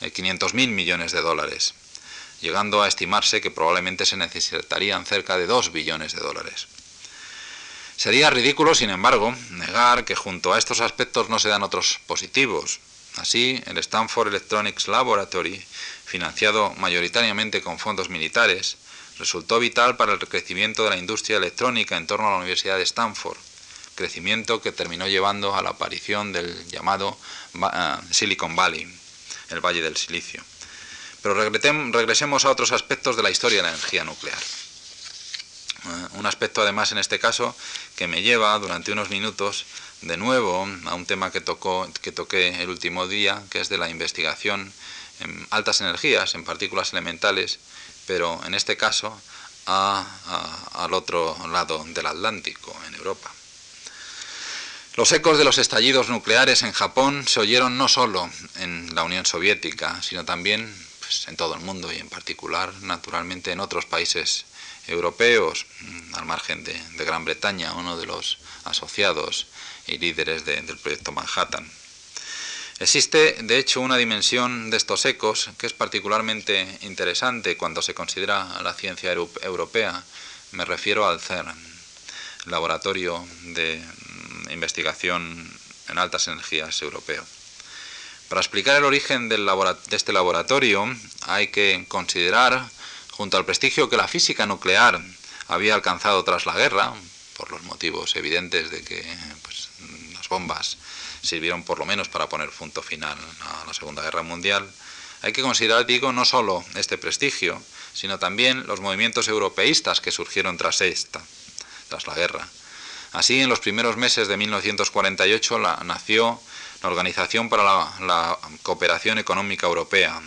[0.00, 1.74] 500.000 eh, millones de dólares,
[2.40, 6.68] llegando a estimarse que probablemente se necesitarían cerca de 2 billones de dólares.
[7.96, 12.80] Sería ridículo, sin embargo, negar que junto a estos aspectos no se dan otros positivos.
[13.16, 15.62] Así, el Stanford Electronics Laboratory,
[16.04, 18.76] financiado mayoritariamente con fondos militares,
[19.18, 22.82] resultó vital para el crecimiento de la industria electrónica en torno a la Universidad de
[22.82, 23.36] Stanford,
[23.94, 27.16] crecimiento que terminó llevando a la aparición del llamado
[27.54, 28.88] eh, Silicon Valley,
[29.50, 30.42] el Valle del Silicio.
[31.22, 34.38] Pero regresemos a otros aspectos de la historia de la energía nuclear.
[35.84, 37.56] Eh, un aspecto además en este caso
[37.96, 39.64] que me lleva durante unos minutos
[40.02, 43.78] de nuevo a un tema que, tocó, que toqué el último día, que es de
[43.78, 44.72] la investigación
[45.20, 47.58] en altas energías, en partículas elementales,
[48.06, 49.20] pero en este caso
[49.66, 53.30] al otro lado del Atlántico, en Europa.
[54.94, 59.24] Los ecos de los estallidos nucleares en Japón se oyeron no solo en la Unión
[59.24, 64.44] Soviética, sino también pues, en todo el mundo y en particular, naturalmente, en otros países
[64.88, 69.46] europeos, mm, al margen de, Gran Bretaña, uno de los asociados
[69.86, 71.68] y líderes del proyecto Manhattan.
[72.78, 78.60] Existe, de hecho, una dimensión de estos ecos que es particularmente interesante cuando se considera
[78.62, 80.02] la ciencia europea.
[80.52, 81.56] Me refiero al CERN,
[82.46, 85.48] Laboratorio de mm, Investigación
[85.88, 87.24] en Altas Energías Europeo.
[88.28, 89.36] Para explicar el origen de
[89.90, 90.86] este laboratorio
[91.26, 92.68] hay que considerar
[93.22, 95.00] junto al prestigio que la física nuclear
[95.46, 96.92] había alcanzado tras la guerra,
[97.36, 99.00] por los motivos evidentes de que
[99.42, 99.68] pues,
[100.12, 100.76] las bombas
[101.22, 104.68] sirvieron por lo menos para poner punto final a la Segunda Guerra Mundial,
[105.22, 107.62] hay que considerar, digo, no solo este prestigio,
[107.94, 111.22] sino también los movimientos europeístas que surgieron tras esta,
[111.88, 112.48] tras la guerra.
[113.12, 116.40] Así, en los primeros meses de 1948 nació
[116.82, 117.62] la Organización para
[118.00, 120.20] la Cooperación Económica Europea,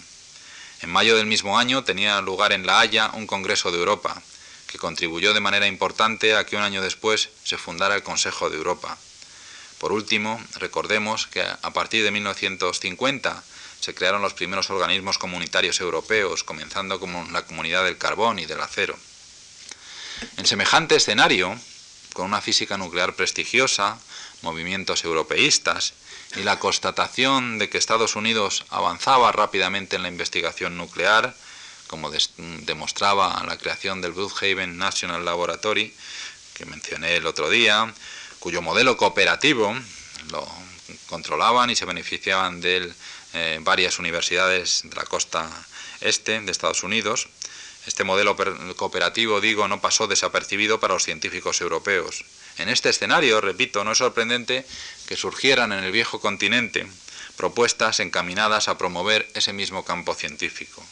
[0.82, 4.22] en mayo del mismo año tenía lugar en La Haya un Congreso de Europa,
[4.68, 8.58] que contribuyó de manera importante a que un año después se fundara el Consejo de
[8.58, 8.98] Europa.
[9.80, 13.44] Por último, recordemos que a partir de 1950
[13.80, 18.62] se crearon los primeros organismos comunitarios europeos, comenzando como la Comunidad del Carbón y del
[18.62, 18.98] Acero.
[20.38, 21.56] En semejante escenario,
[22.14, 24.00] con una física nuclear prestigiosa,
[24.42, 25.94] movimientos europeístas
[26.36, 31.36] y la constatación de que Estados Unidos avanzaba rápidamente en la investigación nuclear,
[31.88, 32.12] como
[32.66, 35.94] demostraba la creación del Brookhaven National Laboratory,
[36.54, 37.94] que mencioné el otro día,
[38.40, 39.76] cuyo modelo cooperativo
[40.32, 40.48] lo
[41.08, 42.96] controlaban y se beneficiaban de él
[43.34, 45.50] eh, varias universidades de la costa
[46.02, 47.28] este de Estados Unidos.
[47.86, 48.36] Este modelo
[48.76, 52.26] cooperativo, digo, no pasó desapercibido para los científicos europeos.
[52.58, 54.66] En este escenario, repito, no es sorprendente
[55.08, 56.88] que surgieran en el viejo continente
[57.36, 60.86] propuestas encaminadas a promover ese mismo campo científico.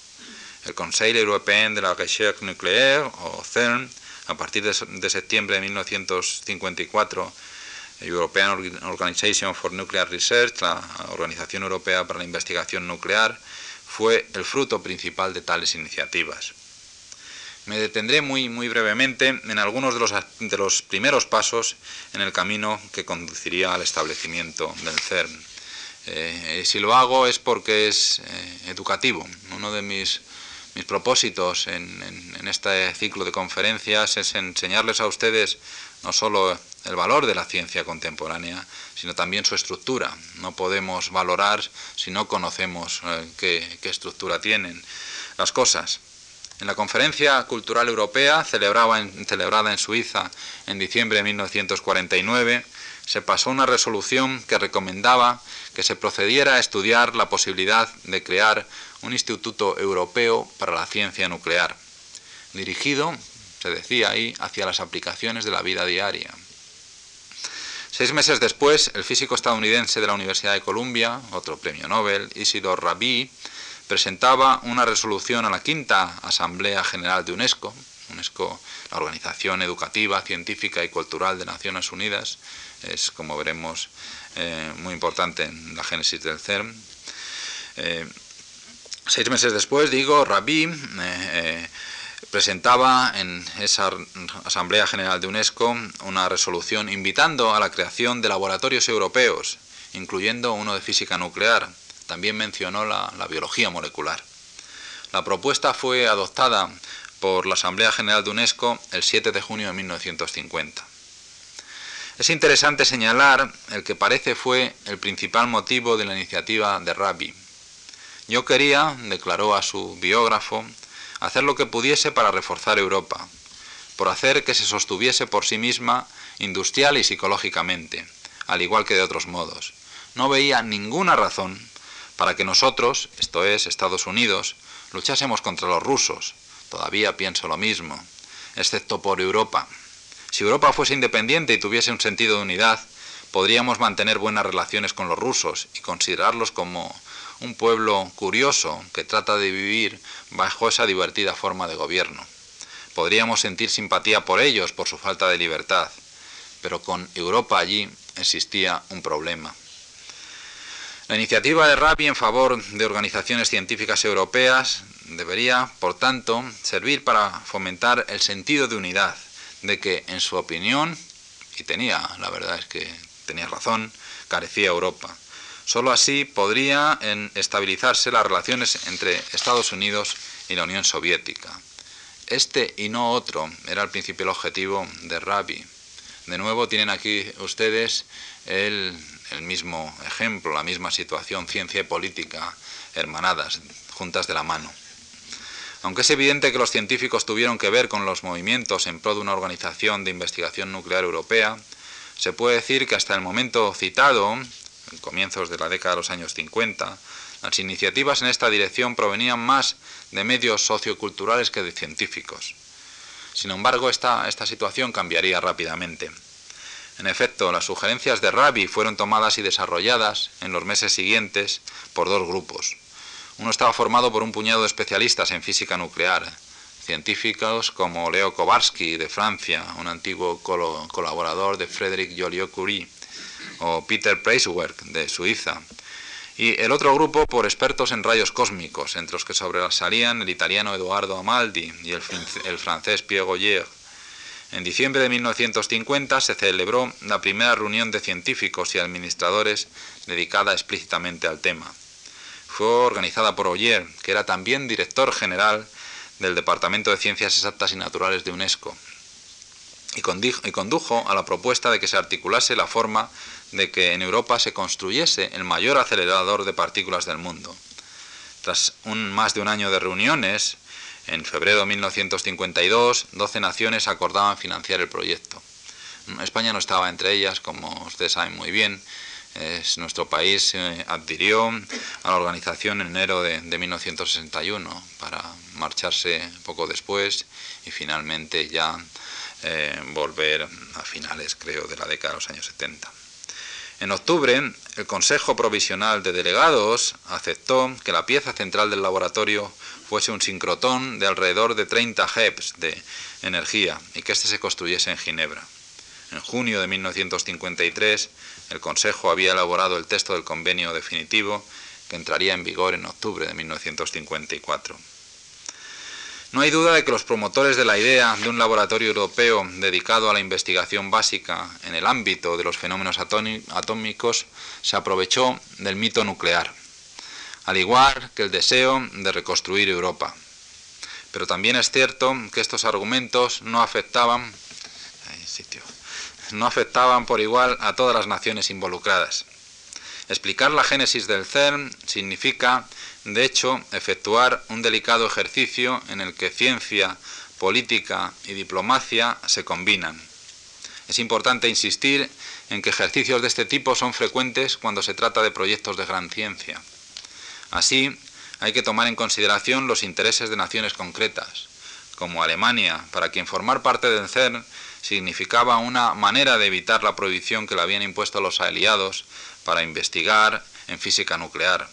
[0.65, 3.89] El Conseil Européen de la Recherche Nucléaire, o CERN,
[4.28, 7.34] a partir de, septiembre de 1954,
[8.02, 13.38] European Organization for Nuclear Research, la Organización Europea para la Investigación Nuclear,
[13.88, 16.54] fue el fruto principal de tales iniciativas.
[17.65, 21.78] Me detendré muy, muy brevemente en algunos de los, de los primeros pasos
[22.13, 25.43] en el camino que conduciría al establecimiento del CERN.
[26.06, 29.26] Eh, si lo hago es porque es eh, educativo.
[29.56, 30.21] Uno de mis,
[30.88, 35.60] propósitos en, este ciclo de conferencias es enseñarles a ustedes
[36.04, 40.13] no solo el valor de la ciencia contemporánea, sino también su estructura.
[40.36, 41.63] No podemos valorar
[41.95, 44.84] si no conocemos eh, qué estructura tienen
[45.38, 46.02] las cosas.
[46.63, 48.97] En la Conferencia Cultural Europea, celebrada
[49.71, 50.32] en, Suiza
[50.65, 52.65] en diciembre de 1949,
[53.06, 55.41] se pasó una resolución que recomendaba
[55.76, 58.65] que se procediera a estudiar la posibilidad de crear
[59.02, 61.76] un Instituto Europeo para la Ciencia Nuclear,
[62.54, 63.13] dirigido,
[63.62, 66.34] se decía ahí, hacia las aplicaciones de la vida diaria.
[67.91, 72.82] Seis meses después, el físico estadounidense de la Universidad de Columbia, otro premio Nobel, Isidor
[72.82, 73.30] Rabi,
[73.93, 77.71] presentaba una resolución a la quinta Asamblea General de UNESCO,
[78.10, 82.39] UNESCO, la organización educativa, científica y cultural de Naciones Unidas,
[82.82, 83.89] es, como veremos,
[84.36, 86.75] eh, muy importante en la génesis del CERN.
[87.77, 88.08] Eh,
[89.06, 90.67] seis meses después, digo, Rabí
[90.99, 91.67] eh,
[92.32, 93.91] presentaba en esa
[94.43, 99.60] Asamblea General de UNESCO una resolución invitando a la creación de laboratorios europeos,
[99.93, 101.69] incluyendo uno de física nuclear,
[102.07, 104.23] también mencionó la, biología molecular.
[105.11, 106.69] La propuesta fue adoptada
[107.19, 110.85] por la Asamblea General de UNESCO el 7 de junio de 1950.
[112.19, 117.33] Es interesante señalar el que parece fue el principal motivo de la iniciativa de Rabi.
[118.27, 120.63] Yo quería, declaró a su biógrafo,
[121.19, 123.27] hacer lo que pudiese para reforzar Europa,
[123.95, 126.07] por hacer que se sostuviese por sí misma
[126.39, 128.05] industrial y psicológicamente,
[128.47, 129.73] al igual que de otros modos.
[130.15, 131.59] No veía ninguna razón
[132.23, 134.55] para que nosotros, esto es, Estados Unidos,
[134.93, 136.36] luchásemos contra los rusos,
[136.69, 138.01] Todavía pienso lo mismo,
[138.55, 139.67] excepto por Europa.
[140.31, 142.79] Si Europa fuese independiente y tuviese un sentido de unidad,
[143.31, 146.95] podríamos mantener buenas relaciones con los rusos y considerarlos como
[147.41, 152.25] un pueblo curioso que trata de vivir bajo esa divertida forma de gobierno.
[152.95, 155.91] Podríamos sentir simpatía por ellos, por su falta de libertad,
[156.62, 159.53] pero con Europa allí existía un problema.
[161.07, 167.41] La iniciativa de Rabi en favor de organizaciones científicas europeas debería, por tanto, servir para
[167.41, 169.15] fomentar el sentido de unidad,
[169.63, 170.97] de que, en su opinión,
[171.57, 172.89] y tenía, la verdad es que
[173.25, 173.91] tenía razón,
[174.29, 175.13] carecía Europa.
[175.65, 176.97] Solo así podría
[177.35, 180.15] estabilizarse las relaciones entre Estados Unidos
[180.47, 181.51] y la Unión Soviética.
[182.27, 185.63] Este y no otro era el principal objetivo de Rabi.
[186.27, 188.05] De nuevo tienen aquí ustedes
[188.45, 188.97] el,
[189.33, 192.55] el mismo ejemplo, la misma situación, ciencia y política
[192.95, 193.59] hermanadas,
[193.91, 194.71] juntas de la mano.
[195.81, 199.21] Aunque es evidente que los científicos tuvieron que ver con los movimientos en pro de
[199.21, 201.57] una organización de investigación nuclear europea,
[202.17, 206.09] se puede decir que hasta el momento citado, en comienzos de la década de los
[206.09, 206.97] años 50,
[207.41, 209.75] las iniciativas en esta dirección provenían más
[210.11, 212.55] de medios socioculturales que de científicos.
[213.33, 216.09] Sin embargo, esta, esta situación cambiaría rápidamente.
[216.99, 221.62] En efecto, las sugerencias de Rabi fueron tomadas y desarrolladas en los meses siguientes
[221.93, 222.75] por dos grupos.
[223.39, 226.32] Uno estaba formado por un puñado de especialistas en física nuclear,
[226.84, 232.88] científicos como Leo Kovarsky de Francia, un antiguo colaborador de Frédéric Joliot-Curie,
[233.60, 235.62] o Peter Preiswerk de Suiza,
[236.38, 240.73] y el otro grupo por expertos en rayos cósmicos, entre los que sobresalían el italiano
[240.73, 242.01] Eduardo Amaldi y el,
[242.45, 243.67] el francés Pierre Goyer.
[244.53, 249.67] En diciembre de 1950 se celebró la primera reunión de científicos y administradores
[250.05, 251.71] dedicada explícitamente al tema.
[252.47, 255.67] Fue organizada por Oyer, que era también director general
[256.19, 258.77] del Departamento de Ciencias Exactas y Naturales de UNESCO,
[259.95, 260.01] y
[260.51, 263.09] condujo a la propuesta de que se articulase la forma
[263.53, 267.55] de que en Europa se construyese el mayor acelerador de partículas del mundo.
[268.43, 270.57] Tras un, más de un año de reuniones,
[271.07, 275.41] en febrero de 1952, 12 naciones acordaban financiar el proyecto.
[276.21, 278.81] España no estaba entre ellas, como ustedes saben muy bien.
[279.35, 281.47] Es, nuestro país se adhirió
[282.03, 285.23] a la organización en enero de, de 1961 para
[285.55, 287.25] marcharse poco después
[287.65, 288.77] y finalmente ya
[289.45, 292.89] eh, volver a finales, creo, de la década de los años 70.
[293.81, 299.51] En octubre, el Consejo Provisional de Delegados aceptó que la pieza central del laboratorio
[299.93, 302.75] fuese un sincrotón de alrededor de 30 GePs de
[303.21, 305.43] energía y que éste se construyese en Ginebra.
[306.12, 308.10] En junio de 1953,
[308.49, 311.45] el Consejo había elaborado el texto del convenio definitivo
[311.89, 314.75] que entraría en vigor en octubre de 1954.
[316.32, 320.10] No hay duda de que los promotores de la idea de un laboratorio europeo dedicado
[320.10, 324.25] a la investigación básica en el ámbito de los fenómenos atómicos
[324.63, 326.51] se aprovechó del mito nuclear,
[327.45, 330.15] al igual que el deseo de reconstruir Europa.
[331.12, 334.34] Pero también es cierto que estos argumentos no afectaban,
[336.32, 339.25] no afectaban por igual a todas las naciones involucradas.
[340.10, 342.67] Explicar la génesis del CERN significa
[343.06, 346.95] de hecho, efectuar un delicado ejercicio en el que ciencia,
[347.38, 350.01] política y diplomacia se combinan.
[350.88, 352.10] Es importante insistir
[352.49, 356.10] en que ejercicios de este tipo son frecuentes cuando se trata de proyectos de gran
[356.10, 356.62] ciencia.
[357.53, 357.95] Así,
[358.39, 361.49] hay que tomar en consideración los intereses de naciones concretas,
[361.97, 364.43] como Alemania, para quien formar parte del CERN
[364.81, 369.05] significaba una manera de evitar la prohibición que le habían impuesto los aliados
[369.45, 371.69] para investigar en física nuclear.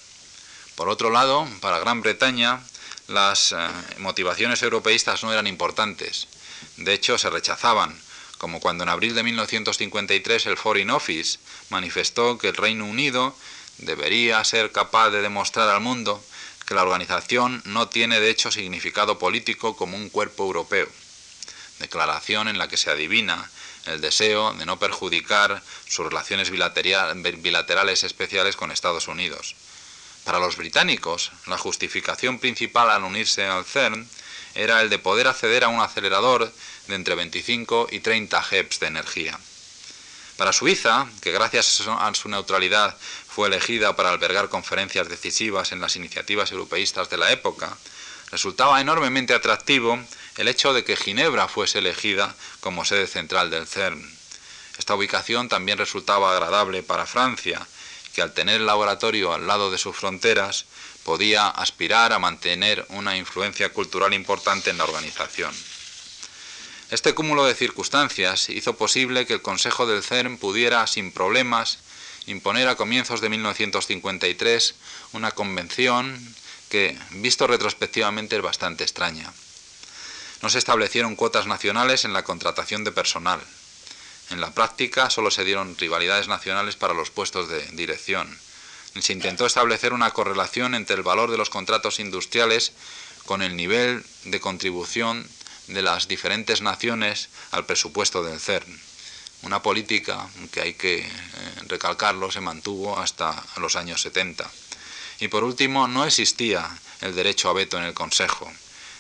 [0.74, 2.60] Por otro lado, para Gran Bretaña,
[3.08, 3.56] las eh,
[4.00, 6.28] motivaciones europeístas no eran importantes.
[6.76, 7.98] De hecho, se rechazaban,
[8.36, 11.38] como cuando en abril de 1953 el Foreign Office
[11.70, 13.34] manifestó que el Reino Unido
[13.80, 16.22] debería ser capaz de demostrar al mundo
[16.66, 20.88] que la organización no tiene de hecho significado político como un cuerpo europeo.
[21.78, 23.50] Declaración en la que se adivina
[23.86, 29.56] el deseo de no perjudicar sus relaciones bilaterales especiales con Estados Unidos.
[30.24, 34.06] Para los británicos, la justificación principal al unirse al CERN
[34.54, 36.52] era el de poder acceder a un acelerador
[36.88, 39.40] de entre 25 y 30 GePs de energía.
[40.40, 42.96] Para Suiza, que gracias a su neutralidad
[43.28, 47.76] fue elegida para albergar conferencias decisivas en las iniciativas europeístas de la época,
[48.30, 50.02] resultaba enormemente atractivo
[50.38, 54.02] el hecho de que Ginebra fuese elegida como sede central del CERN.
[54.78, 57.60] Esta ubicación también resultaba agradable para Francia,
[58.14, 60.64] que al tener el laboratorio al lado de sus fronteras
[61.04, 65.54] podía aspirar a mantener una influencia cultural importante en la organización.
[66.90, 71.78] Este cúmulo de circunstancias hizo posible que el Consejo del CERN pudiera, sin problemas,
[72.26, 74.74] imponer a comienzos de 1953
[75.12, 76.18] una convención
[76.68, 79.32] que, visto retrospectivamente, es bastante extraña.
[80.42, 83.40] No se establecieron cuotas nacionales en la contratación de personal.
[84.30, 88.36] En la práctica solo se dieron rivalidades nacionales para los puestos de dirección.
[88.98, 92.72] Se intentó establecer una correlación entre el valor de los contratos industriales
[93.26, 95.28] con el nivel de contribución
[95.70, 98.80] de las diferentes naciones al presupuesto del CERN.
[99.42, 101.08] Una política que hay que eh,
[101.66, 104.50] recalcarlo se mantuvo hasta los años 70.
[105.20, 106.68] Y por último, no existía
[107.00, 108.50] el derecho a veto en el Consejo,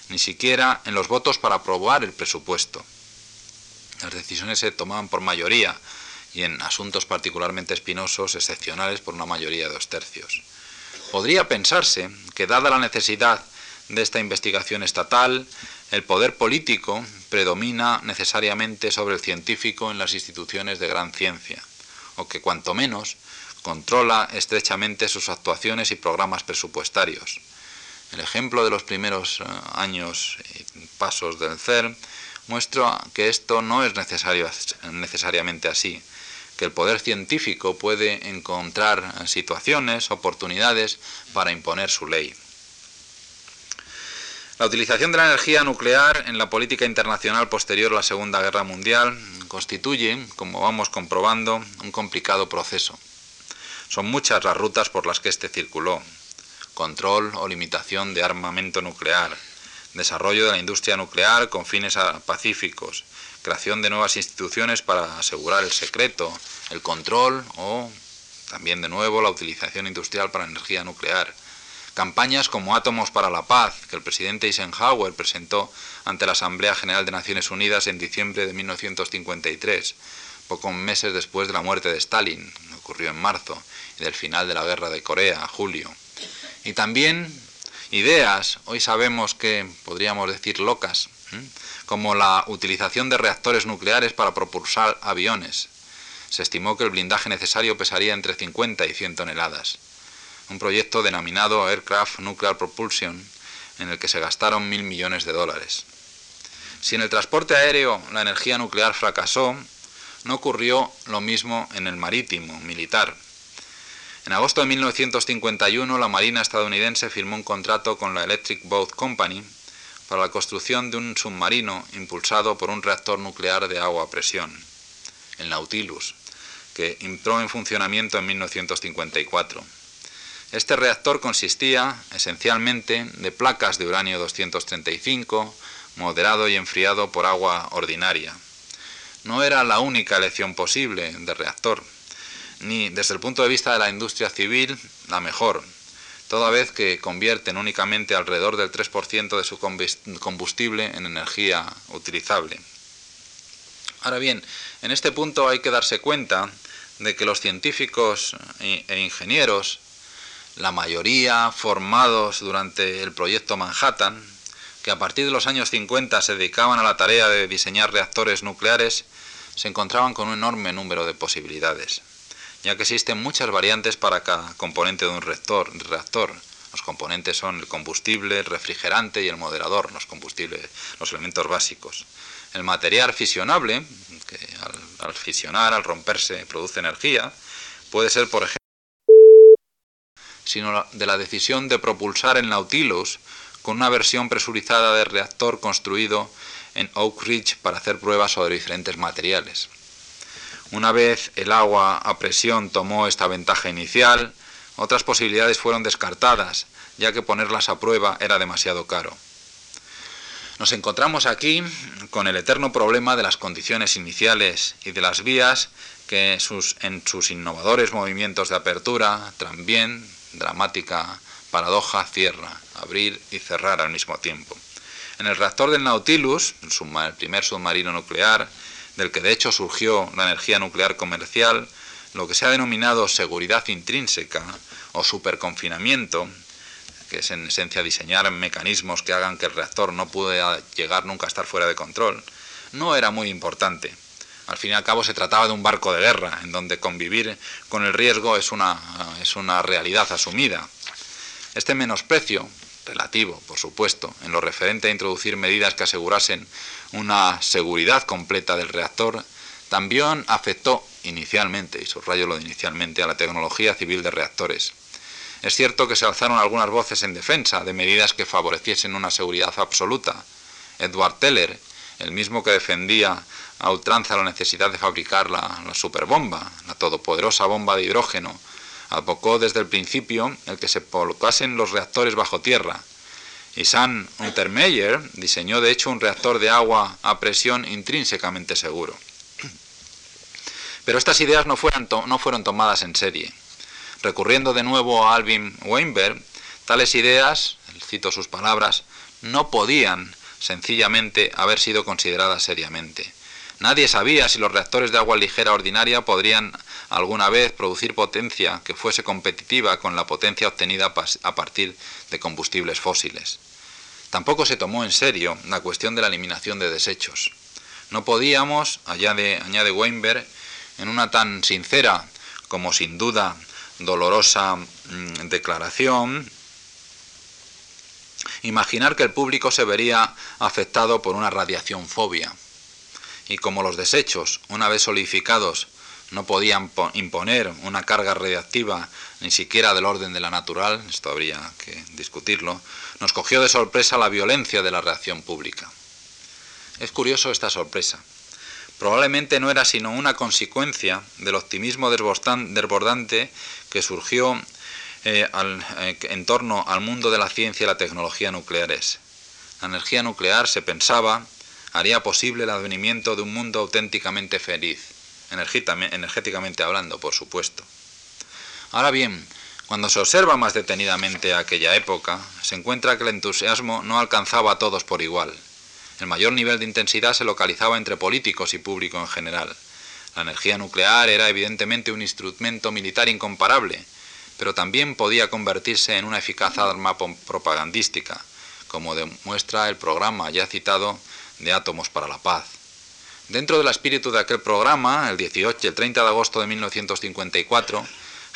[0.08, 2.84] ni siquiera en los votos para aprobar el presupuesto.
[4.02, 5.76] Las decisiones se tomaban por mayoría
[6.32, 10.42] y en asuntos particularmente espinosos, excepcionales por una mayoría de dos tercios.
[11.10, 13.44] Podría pensarse que, dada la necesidad
[13.88, 15.46] de esta investigación estatal,
[15.90, 21.62] el poder político predomina necesariamente sobre el científico en las instituciones de gran ciencia,
[22.16, 23.16] o que cuanto menos
[23.62, 27.40] controla estrechamente sus actuaciones y programas presupuestarios.
[28.12, 30.38] El ejemplo de los primeros eh, años
[30.74, 31.96] y pasos del CERN
[32.48, 36.02] muestra que esto no es necesariamente así,
[36.56, 40.98] que el poder científico puede encontrar situaciones, oportunidades
[41.32, 42.34] para imponer su ley.
[44.60, 48.62] La utilización de la energía nuclear en la política internacional posterior a la Segunda Guerra
[48.62, 52.98] Mundial constituye, como vamos comprobando, un complicado proceso.
[53.88, 56.02] Son muchas las rutas por las que éste circuló.
[56.74, 59.34] Control o limitación de armamento nuclear,
[59.94, 61.96] desarrollo de la industria nuclear con fines
[62.26, 63.04] pacíficos,
[63.40, 66.30] creación de nuevas instituciones para asegurar el secreto,
[66.68, 67.90] el control o
[68.50, 71.32] también de nuevo la utilización industrial para energía nuclear,
[71.94, 75.72] Campañas como Átomos para la Paz, que el presidente Eisenhower presentó
[76.04, 79.94] ante la Asamblea General de Naciones Unidas en diciembre de 1953,
[80.46, 83.60] pocos meses después de la muerte de Stalin, ocurrió en marzo,
[83.98, 85.92] y del final de la Guerra de Corea, julio.
[86.64, 87.32] Y también
[87.90, 91.08] ideas, hoy sabemos que podríamos decir locas,
[91.86, 95.68] como la utilización de reactores nucleares para propulsar aviones.
[96.28, 99.78] Se estimó que el blindaje necesario pesaría entre 50 y 100 toneladas
[100.50, 103.24] un proyecto denominado Aircraft Nuclear Propulsion,
[103.78, 105.84] en el que se gastaron mil millones de dólares.
[106.80, 109.56] Si en el transporte aéreo la energía nuclear fracasó,
[110.24, 113.16] no ocurrió lo mismo en el marítimo, militar.
[114.26, 119.42] En agosto de 1951, la Marina estadounidense firmó un contrato con la Electric Boat Company
[120.08, 124.52] para la construcción de un submarino impulsado por un reactor nuclear de agua a presión,
[125.38, 126.14] el Nautilus,
[126.74, 129.64] que entró en funcionamiento en 1954.
[130.52, 135.54] Este reactor consistía esencialmente de placas de uranio 235,
[135.94, 138.34] moderado y enfriado por agua ordinaria.
[139.22, 141.84] No era la única elección posible de reactor,
[142.60, 144.76] ni desde el punto de vista de la industria civil
[145.08, 145.62] la mejor,
[146.26, 149.58] toda vez que convierten únicamente alrededor del 3% de su
[150.18, 152.60] combustible en energía utilizable.
[154.00, 154.42] Ahora bien,
[154.82, 156.50] en este punto hay que darse cuenta
[156.98, 159.78] de que los científicos e ingenieros
[160.56, 164.22] la mayoría formados durante el proyecto Manhattan,
[164.82, 168.42] que a partir de los años 50 se dedicaban a la tarea de diseñar reactores
[168.42, 169.04] nucleares,
[169.54, 172.02] se encontraban con un enorme número de posibilidades,
[172.62, 175.70] ya que existen muchas variantes para cada componente de un reactor.
[175.88, 176.32] reactor.
[176.72, 180.70] Los componentes son el combustible, el refrigerante y el moderador, los combustibles,
[181.00, 182.06] los elementos básicos.
[182.54, 183.84] El material fisionable,
[184.28, 187.32] que al, al fisionar, al romperse, produce energía,
[187.90, 188.59] puede ser, por ejemplo,
[190.50, 193.20] sino de la decisión de propulsar el Nautilus
[193.62, 196.28] con una versión presurizada de reactor construido
[196.74, 199.68] en Oak Ridge para hacer pruebas sobre diferentes materiales.
[200.72, 204.34] Una vez el agua a presión tomó esta ventaja inicial,
[204.74, 206.66] otras posibilidades fueron descartadas,
[206.98, 209.16] ya que ponerlas a prueba era demasiado caro.
[210.58, 211.62] Nos encontramos aquí
[212.10, 215.68] con el eterno problema de las condiciones iniciales y de las vías
[216.08, 216.40] que en
[217.06, 221.18] sus innovadores movimientos de apertura también dramática
[221.50, 224.56] paradoja cierra, abrir y cerrar al mismo tiempo.
[225.18, 228.48] En el reactor del Nautilus, el, primer submarino nuclear,
[228.96, 231.68] del que de hecho surgió la energía nuclear comercial,
[232.14, 234.42] lo que se ha denominado seguridad intrínseca
[234.92, 236.28] o superconfinamiento,
[237.08, 241.26] que es en esencia diseñar mecanismos que hagan que el reactor no pueda llegar nunca
[241.26, 242.22] a estar fuera de control,
[242.72, 243.92] no era muy importante.
[244.50, 247.38] Al fin y al cabo se trataba de un barco de guerra, en donde convivir
[247.68, 248.76] con el riesgo es una,
[249.22, 250.68] es una realidad asumida.
[251.54, 252.48] Este menosprecio,
[252.84, 256.48] relativo, por supuesto, en lo referente a introducir medidas que asegurasen
[256.90, 259.24] una seguridad completa del reactor,
[259.68, 264.72] también afectó inicialmente, y subrayo lo de inicialmente, a la tecnología civil de reactores.
[265.42, 269.54] Es cierto que se alzaron algunas voces en defensa de medidas que favoreciesen una seguridad
[269.58, 270.24] absoluta.
[270.80, 271.56] Edward Teller,
[272.00, 273.22] el mismo que defendía
[273.60, 278.38] a ultranza la necesidad de fabricar la, la superbomba, la todopoderosa bomba de hidrógeno,
[278.90, 282.82] advocó desde el principio el que se colocasen los reactores bajo tierra.
[283.56, 288.96] Y San Untermeyer diseñó de hecho un reactor de agua a presión intrínsecamente seguro.
[290.84, 291.56] Pero estas ideas no,
[292.06, 293.32] no fueron tomadas en serie.
[294.02, 296.20] Recurriendo de nuevo a Alvin Weinberg,
[296.64, 298.84] tales ideas, cito sus palabras,
[299.20, 303.12] no podían sencillamente haber sido consideradas seriamente.
[303.60, 306.50] Nadie sabía si los reactores de agua ligera ordinaria podrían
[306.88, 311.76] alguna vez producir potencia que fuese competitiva con la potencia obtenida a partir
[312.10, 313.38] de combustibles fósiles.
[314.08, 317.32] Tampoco se tomó en serio la cuestión de la eliminación de desechos.
[317.90, 320.26] No podíamos, añade Weinberg,
[320.78, 322.08] en una tan sincera
[322.48, 323.36] como sin duda
[323.78, 326.28] dolorosa mm, declaración,
[328.42, 332.32] imaginar que el público se vería afectado por una radiación fobia.
[333.30, 335.68] Y como los desechos, una vez solidificados,
[336.10, 341.40] no podían imponer una carga radiactiva ni siquiera del orden de la natural, esto habría
[341.64, 342.60] que discutirlo,
[343.00, 345.70] nos cogió de sorpresa la violencia de la reacción pública.
[346.78, 348.02] Es curioso esta sorpresa
[348.80, 353.30] probablemente no era sino una consecuencia del optimismo desbordante
[353.68, 354.40] que surgió
[355.04, 355.28] eh,
[355.78, 358.98] eh, en torno al mundo de la ciencia y la tecnología nucleares.
[359.60, 361.26] La energía nuclear, se pensaba,
[361.72, 364.80] haría posible el advenimiento de un mundo auténticamente feliz,
[365.30, 367.64] energéticamente hablando, por supuesto.
[368.72, 369.26] Ahora bien,
[369.66, 374.58] cuando se observa más detenidamente aquella época, se encuentra que el entusiasmo no alcanzaba a
[374.58, 375.32] todos por igual.
[376.00, 379.54] El mayor nivel de intensidad se localizaba entre políticos y público en general.
[380.16, 383.84] La energía nuclear era evidentemente un instrumento militar incomparable,
[384.38, 388.24] pero también podía convertirse en una eficaz arma propagandística,
[388.66, 390.98] como demuestra el programa ya citado
[391.40, 392.46] de Átomos para la Paz.
[393.28, 397.86] Dentro del espíritu de aquel programa, el 18 y el 30 de agosto de 1954,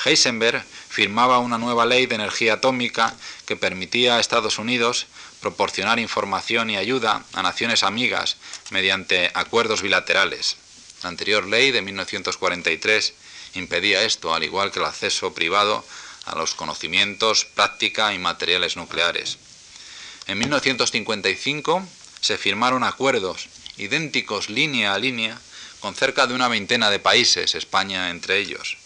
[0.04, 3.14] Heisenberg firmaba una nueva ley de energía atómica
[3.46, 5.06] que permitía a Estados Unidos
[5.40, 8.36] proporcionar información y ayuda a naciones amigas
[8.70, 10.56] mediante acuerdos bilaterales.
[11.02, 13.14] La anterior ley de 1943
[13.54, 15.84] impedía esto, al igual que el acceso privado
[16.24, 19.38] a los conocimientos, práctica y materiales nucleares.
[20.26, 21.86] En 1955
[22.24, 25.38] se firmaron acuerdos idénticos línea a línea
[25.80, 28.78] con cerca de una veintena de países, España entre ellos.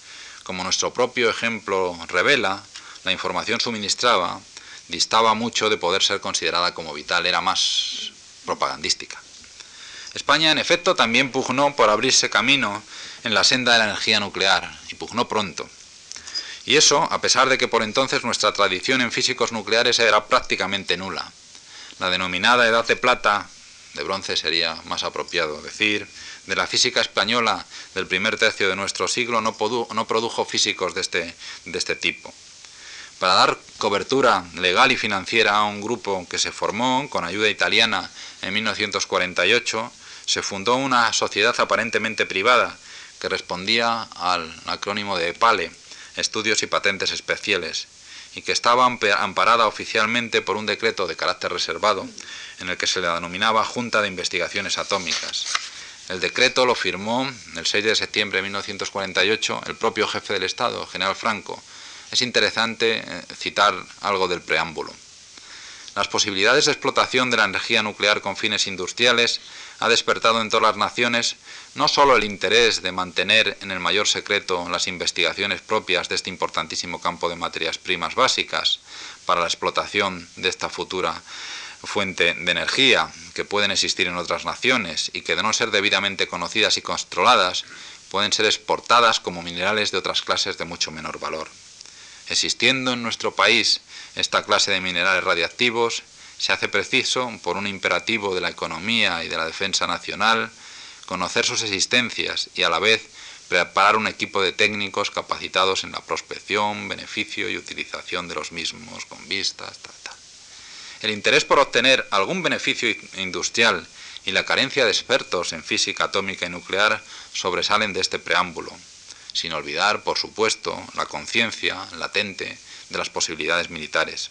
[0.42, 2.64] Como nuestro propio ejemplo revela,
[3.04, 4.40] la información suministrada
[4.88, 8.10] distaba mucho de poder ser considerada como vital, era más
[8.44, 9.22] propagandística.
[10.14, 12.82] España, en efecto, también pugnó por abrirse camino
[13.22, 15.70] en la senda de la energía nuclear, y pugnó pronto.
[16.66, 20.96] Y eso, a pesar de que por entonces nuestra tradición en físicos nucleares era prácticamente
[20.96, 21.30] nula.
[21.98, 23.48] La denominada Edad de Plata,
[23.94, 26.06] de bronce sería más apropiado decir,
[26.46, 31.34] de la física española del primer tercio de nuestro siglo no, produjo físicos de este,
[31.64, 32.32] de este tipo.
[33.18, 38.08] Para dar cobertura legal y financiera a un grupo que se formó con ayuda italiana
[38.42, 39.92] en 1948,
[40.24, 42.78] se fundó una sociedad aparentemente privada
[43.18, 45.72] que respondía al acrónimo de EPALE,
[46.16, 47.88] Estudios y Patentes Especiales,
[48.38, 52.06] y que estaba amparada oficialmente por un decreto de carácter reservado
[52.60, 55.46] en el que se le denominaba Junta de Investigaciones Atómicas.
[56.08, 60.86] El decreto lo firmó el 6 de septiembre de 1948 el propio jefe del Estado,
[60.86, 61.60] general Franco,
[62.12, 64.94] es interesante eh, citar algo del preámbulo.
[65.96, 69.40] Las posibilidades de explotación de la energía nuclear con fines industriales
[69.80, 71.34] ha despertado en todas las naciones
[71.74, 76.30] no solo el interés de mantener en el mayor secreto las investigaciones propias de este
[76.30, 78.80] importantísimo campo de materias primas básicas
[79.26, 81.22] para la explotación de esta futura
[81.84, 86.26] fuente de energía que pueden existir en otras naciones y que de no ser debidamente
[86.26, 87.64] conocidas y controladas
[88.10, 91.48] pueden ser exportadas como minerales de otras clases de mucho menor valor.
[92.28, 93.80] Existiendo en nuestro país
[94.16, 96.02] esta clase de minerales radiactivos,
[96.38, 100.50] se hace preciso, por un imperativo de la economía y de la defensa nacional,
[101.08, 103.00] conocer sus existencias y a la vez
[103.48, 109.06] preparar un equipo de técnicos capacitados en la prospección, beneficio y utilización de los mismos
[109.06, 109.78] con vistas.
[111.00, 113.86] El interés por obtener algún beneficio industrial
[114.26, 117.02] y la carencia de expertos en física atómica y nuclear
[117.32, 118.70] sobresalen de este preámbulo
[119.32, 122.58] sin olvidar, por supuesto, la conciencia latente
[122.90, 124.30] de las posibilidades militares.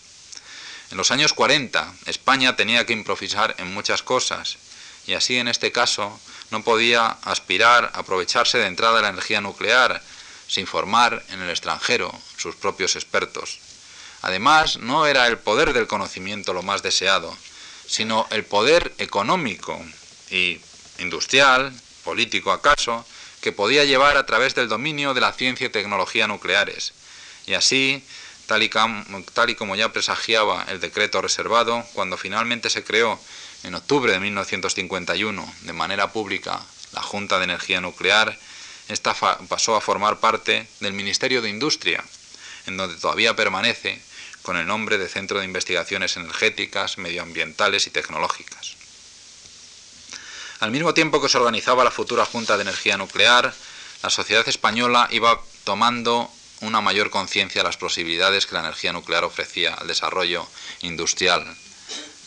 [0.92, 4.58] En los años 40, España tenía que improvisar en muchas cosas,
[5.06, 6.20] y así en este caso
[6.52, 10.02] no podía aspirar a aprovecharse de entrada de la energía nuclear,
[10.48, 13.60] sin formar en el extranjero sus propios expertos.
[14.22, 17.36] Además, no era el poder del conocimiento lo más deseado,
[17.86, 19.80] sino el poder económico
[20.30, 20.60] y
[21.00, 21.74] industrial,
[22.04, 23.06] político acaso,
[23.42, 26.94] que podía llevar a través del dominio de la ciencia y tecnología nucleares.
[27.46, 28.04] Y así,
[28.46, 33.20] tal y, tal y como ya presagiaba el decreto reservado, cuando finalmente se creó
[33.68, 36.62] en octubre de 1951 de manera pública
[36.94, 38.38] la Junta de Energía Nuclear,
[39.50, 42.04] pasó a formar parte del Ministerio de Industria,
[42.66, 44.02] en donde todavía permanece
[44.42, 48.78] con el nombre de Centro de Investigaciones Energéticas, Medioambientales y Tecnológicas.
[50.62, 53.54] Al mismo tiempo que se organizaba la futura Junta de Energía Nuclear,
[54.02, 59.24] la sociedad española iba tomando una mayor conciencia de las posibilidades que la energía nuclear
[59.24, 60.48] ofrecía al desarrollo
[60.82, 61.56] industrial.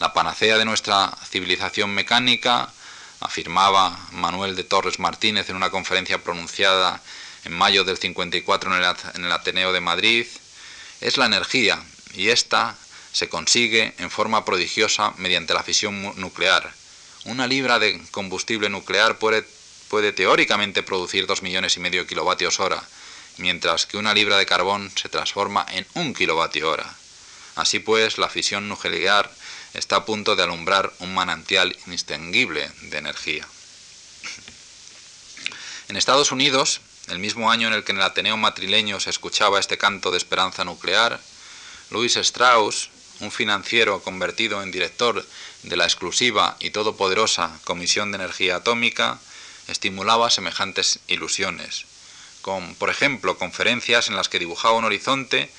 [0.00, 2.72] La panacea de nuestra civilización mecánica,
[3.20, 7.02] afirmaba Manuel de Torres Martínez en una conferencia pronunciada
[7.44, 8.74] en mayo del 54
[9.14, 10.26] en el Ateneo de Madrid,
[11.02, 11.82] es la energía
[12.14, 12.78] y esta
[13.12, 16.72] se consigue en forma prodigiosa mediante la fisión nuclear.
[17.26, 19.44] Una libra de combustible nuclear puede,
[20.14, 22.82] teóricamente producir dos millones y medio de kilovatios hora,
[23.36, 26.90] mientras que una libra de carbón se transforma en un kilovatio hora.
[27.56, 29.30] Así pues, la fisión nuclear
[29.74, 33.46] está a punto de alumbrar un manantial inextinguible de energía.
[35.88, 39.58] En Estados Unidos, el mismo año en el que en el Ateneo madrileño se escuchaba
[39.58, 41.20] este canto de esperanza nuclear,
[41.90, 42.90] Louis Strauss,
[43.20, 45.26] un financiero convertido en director
[45.64, 49.18] de la exclusiva y todopoderosa Comisión de Energía Atómica,
[49.66, 51.86] estimulaba semejantes ilusiones,
[52.42, 55.50] con, por ejemplo, conferencias en las que dibujaba un horizonte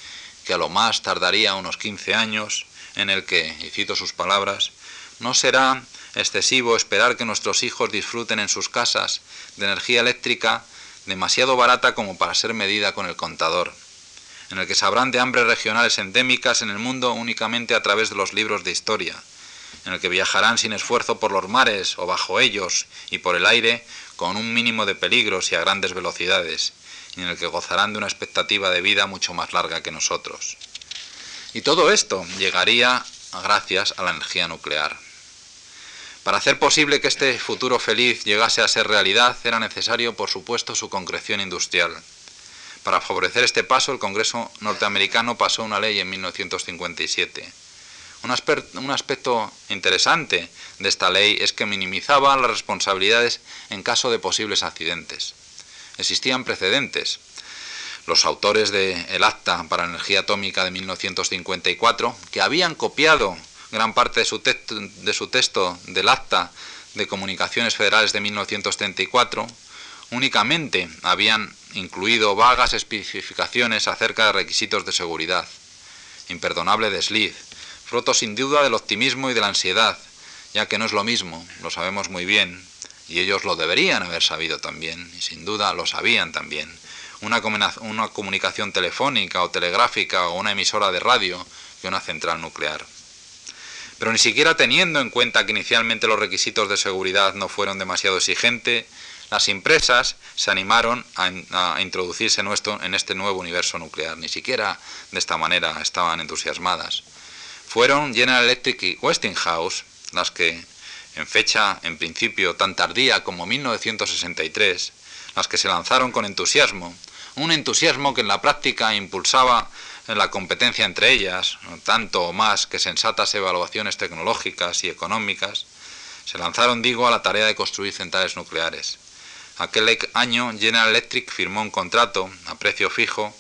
[0.46, 2.66] que a lo más tardaría unos 15 años,
[2.96, 4.72] en el que, y cito sus palabras,
[5.20, 5.84] no será
[6.16, 9.22] excesivo esperar que nuestros hijos disfruten en sus casas
[9.58, 10.64] de energía eléctrica
[11.06, 13.74] demasiado barata como para ser medida con el contador
[14.52, 18.16] en el que sabrán de hambres regionales endémicas en el mundo únicamente a través de
[18.16, 19.16] los libros de historia,
[19.86, 23.46] en el que viajarán sin esfuerzo por los mares o bajo ellos y por el
[23.46, 23.86] aire
[24.18, 26.74] con un mínimo de peligros y a grandes velocidades,
[27.16, 30.58] y en el que gozarán de una expectativa de vida mucho más larga que nosotros.
[31.54, 33.04] Y todo esto llegaría
[33.44, 34.98] gracias a la energía nuclear.
[36.24, 40.76] Para hacer posible que este futuro feliz llegase a ser realidad era necesario, por supuesto,
[40.76, 41.92] su concreción industrial.
[42.84, 47.52] Para favorecer este paso, el Congreso norteamericano pasó una ley en 1957.
[48.24, 50.48] Un, aspecto interesante
[50.78, 53.40] de esta ley es que minimizaba las responsabilidades
[53.72, 55.34] en caso de posibles accidentes.
[55.98, 57.20] Existían precedentes.
[58.08, 63.38] Los autores del Acta para Energía Atómica de 1954, que habían copiado
[63.72, 66.52] gran parte de su, de su texto del Acta
[66.96, 69.48] de Comunicaciones Federales de 1934,
[70.12, 75.48] únicamente habían incluido vagas especificaciones acerca de requisitos de seguridad.
[76.28, 77.36] Imperdonable desliz,
[77.86, 79.98] fruto sin duda del optimismo y de la ansiedad,
[80.54, 82.62] ya que no es lo mismo, lo sabemos muy bien,
[83.08, 86.72] y ellos lo deberían haber sabido también, y sin duda lo sabían también.
[87.22, 87.42] Una,
[87.82, 91.46] una comunicación telefónica o telegráfica o una emisora de radio
[91.82, 92.86] que una central nuclear.
[94.00, 98.18] Pero ni siquiera teniendo en cuenta que inicialmente los requisitos de seguridad no fueron demasiado
[98.18, 98.86] exigentes,
[99.30, 104.18] las empresas se animaron a, introducirse en este nuevo universo nuclear.
[104.18, 104.80] Ni siquiera
[105.12, 107.04] de esta manera estaban entusiasmadas.
[107.68, 110.62] Fueron General Electric y Westinghouse las que,
[111.16, 114.92] en fecha en principio tan tardía como 1963,
[115.36, 116.94] las que se lanzaron con entusiasmo,
[117.36, 119.70] un entusiasmo que en la práctica impulsaba
[120.08, 125.66] la competencia entre ellas, tanto o más que sensatas evaluaciones tecnológicas y económicas,
[126.26, 128.98] se lanzaron, digo, a la tarea de construir centrales nucleares.
[129.58, 133.36] Aquel año General Electric firmó un contrato a precio fijo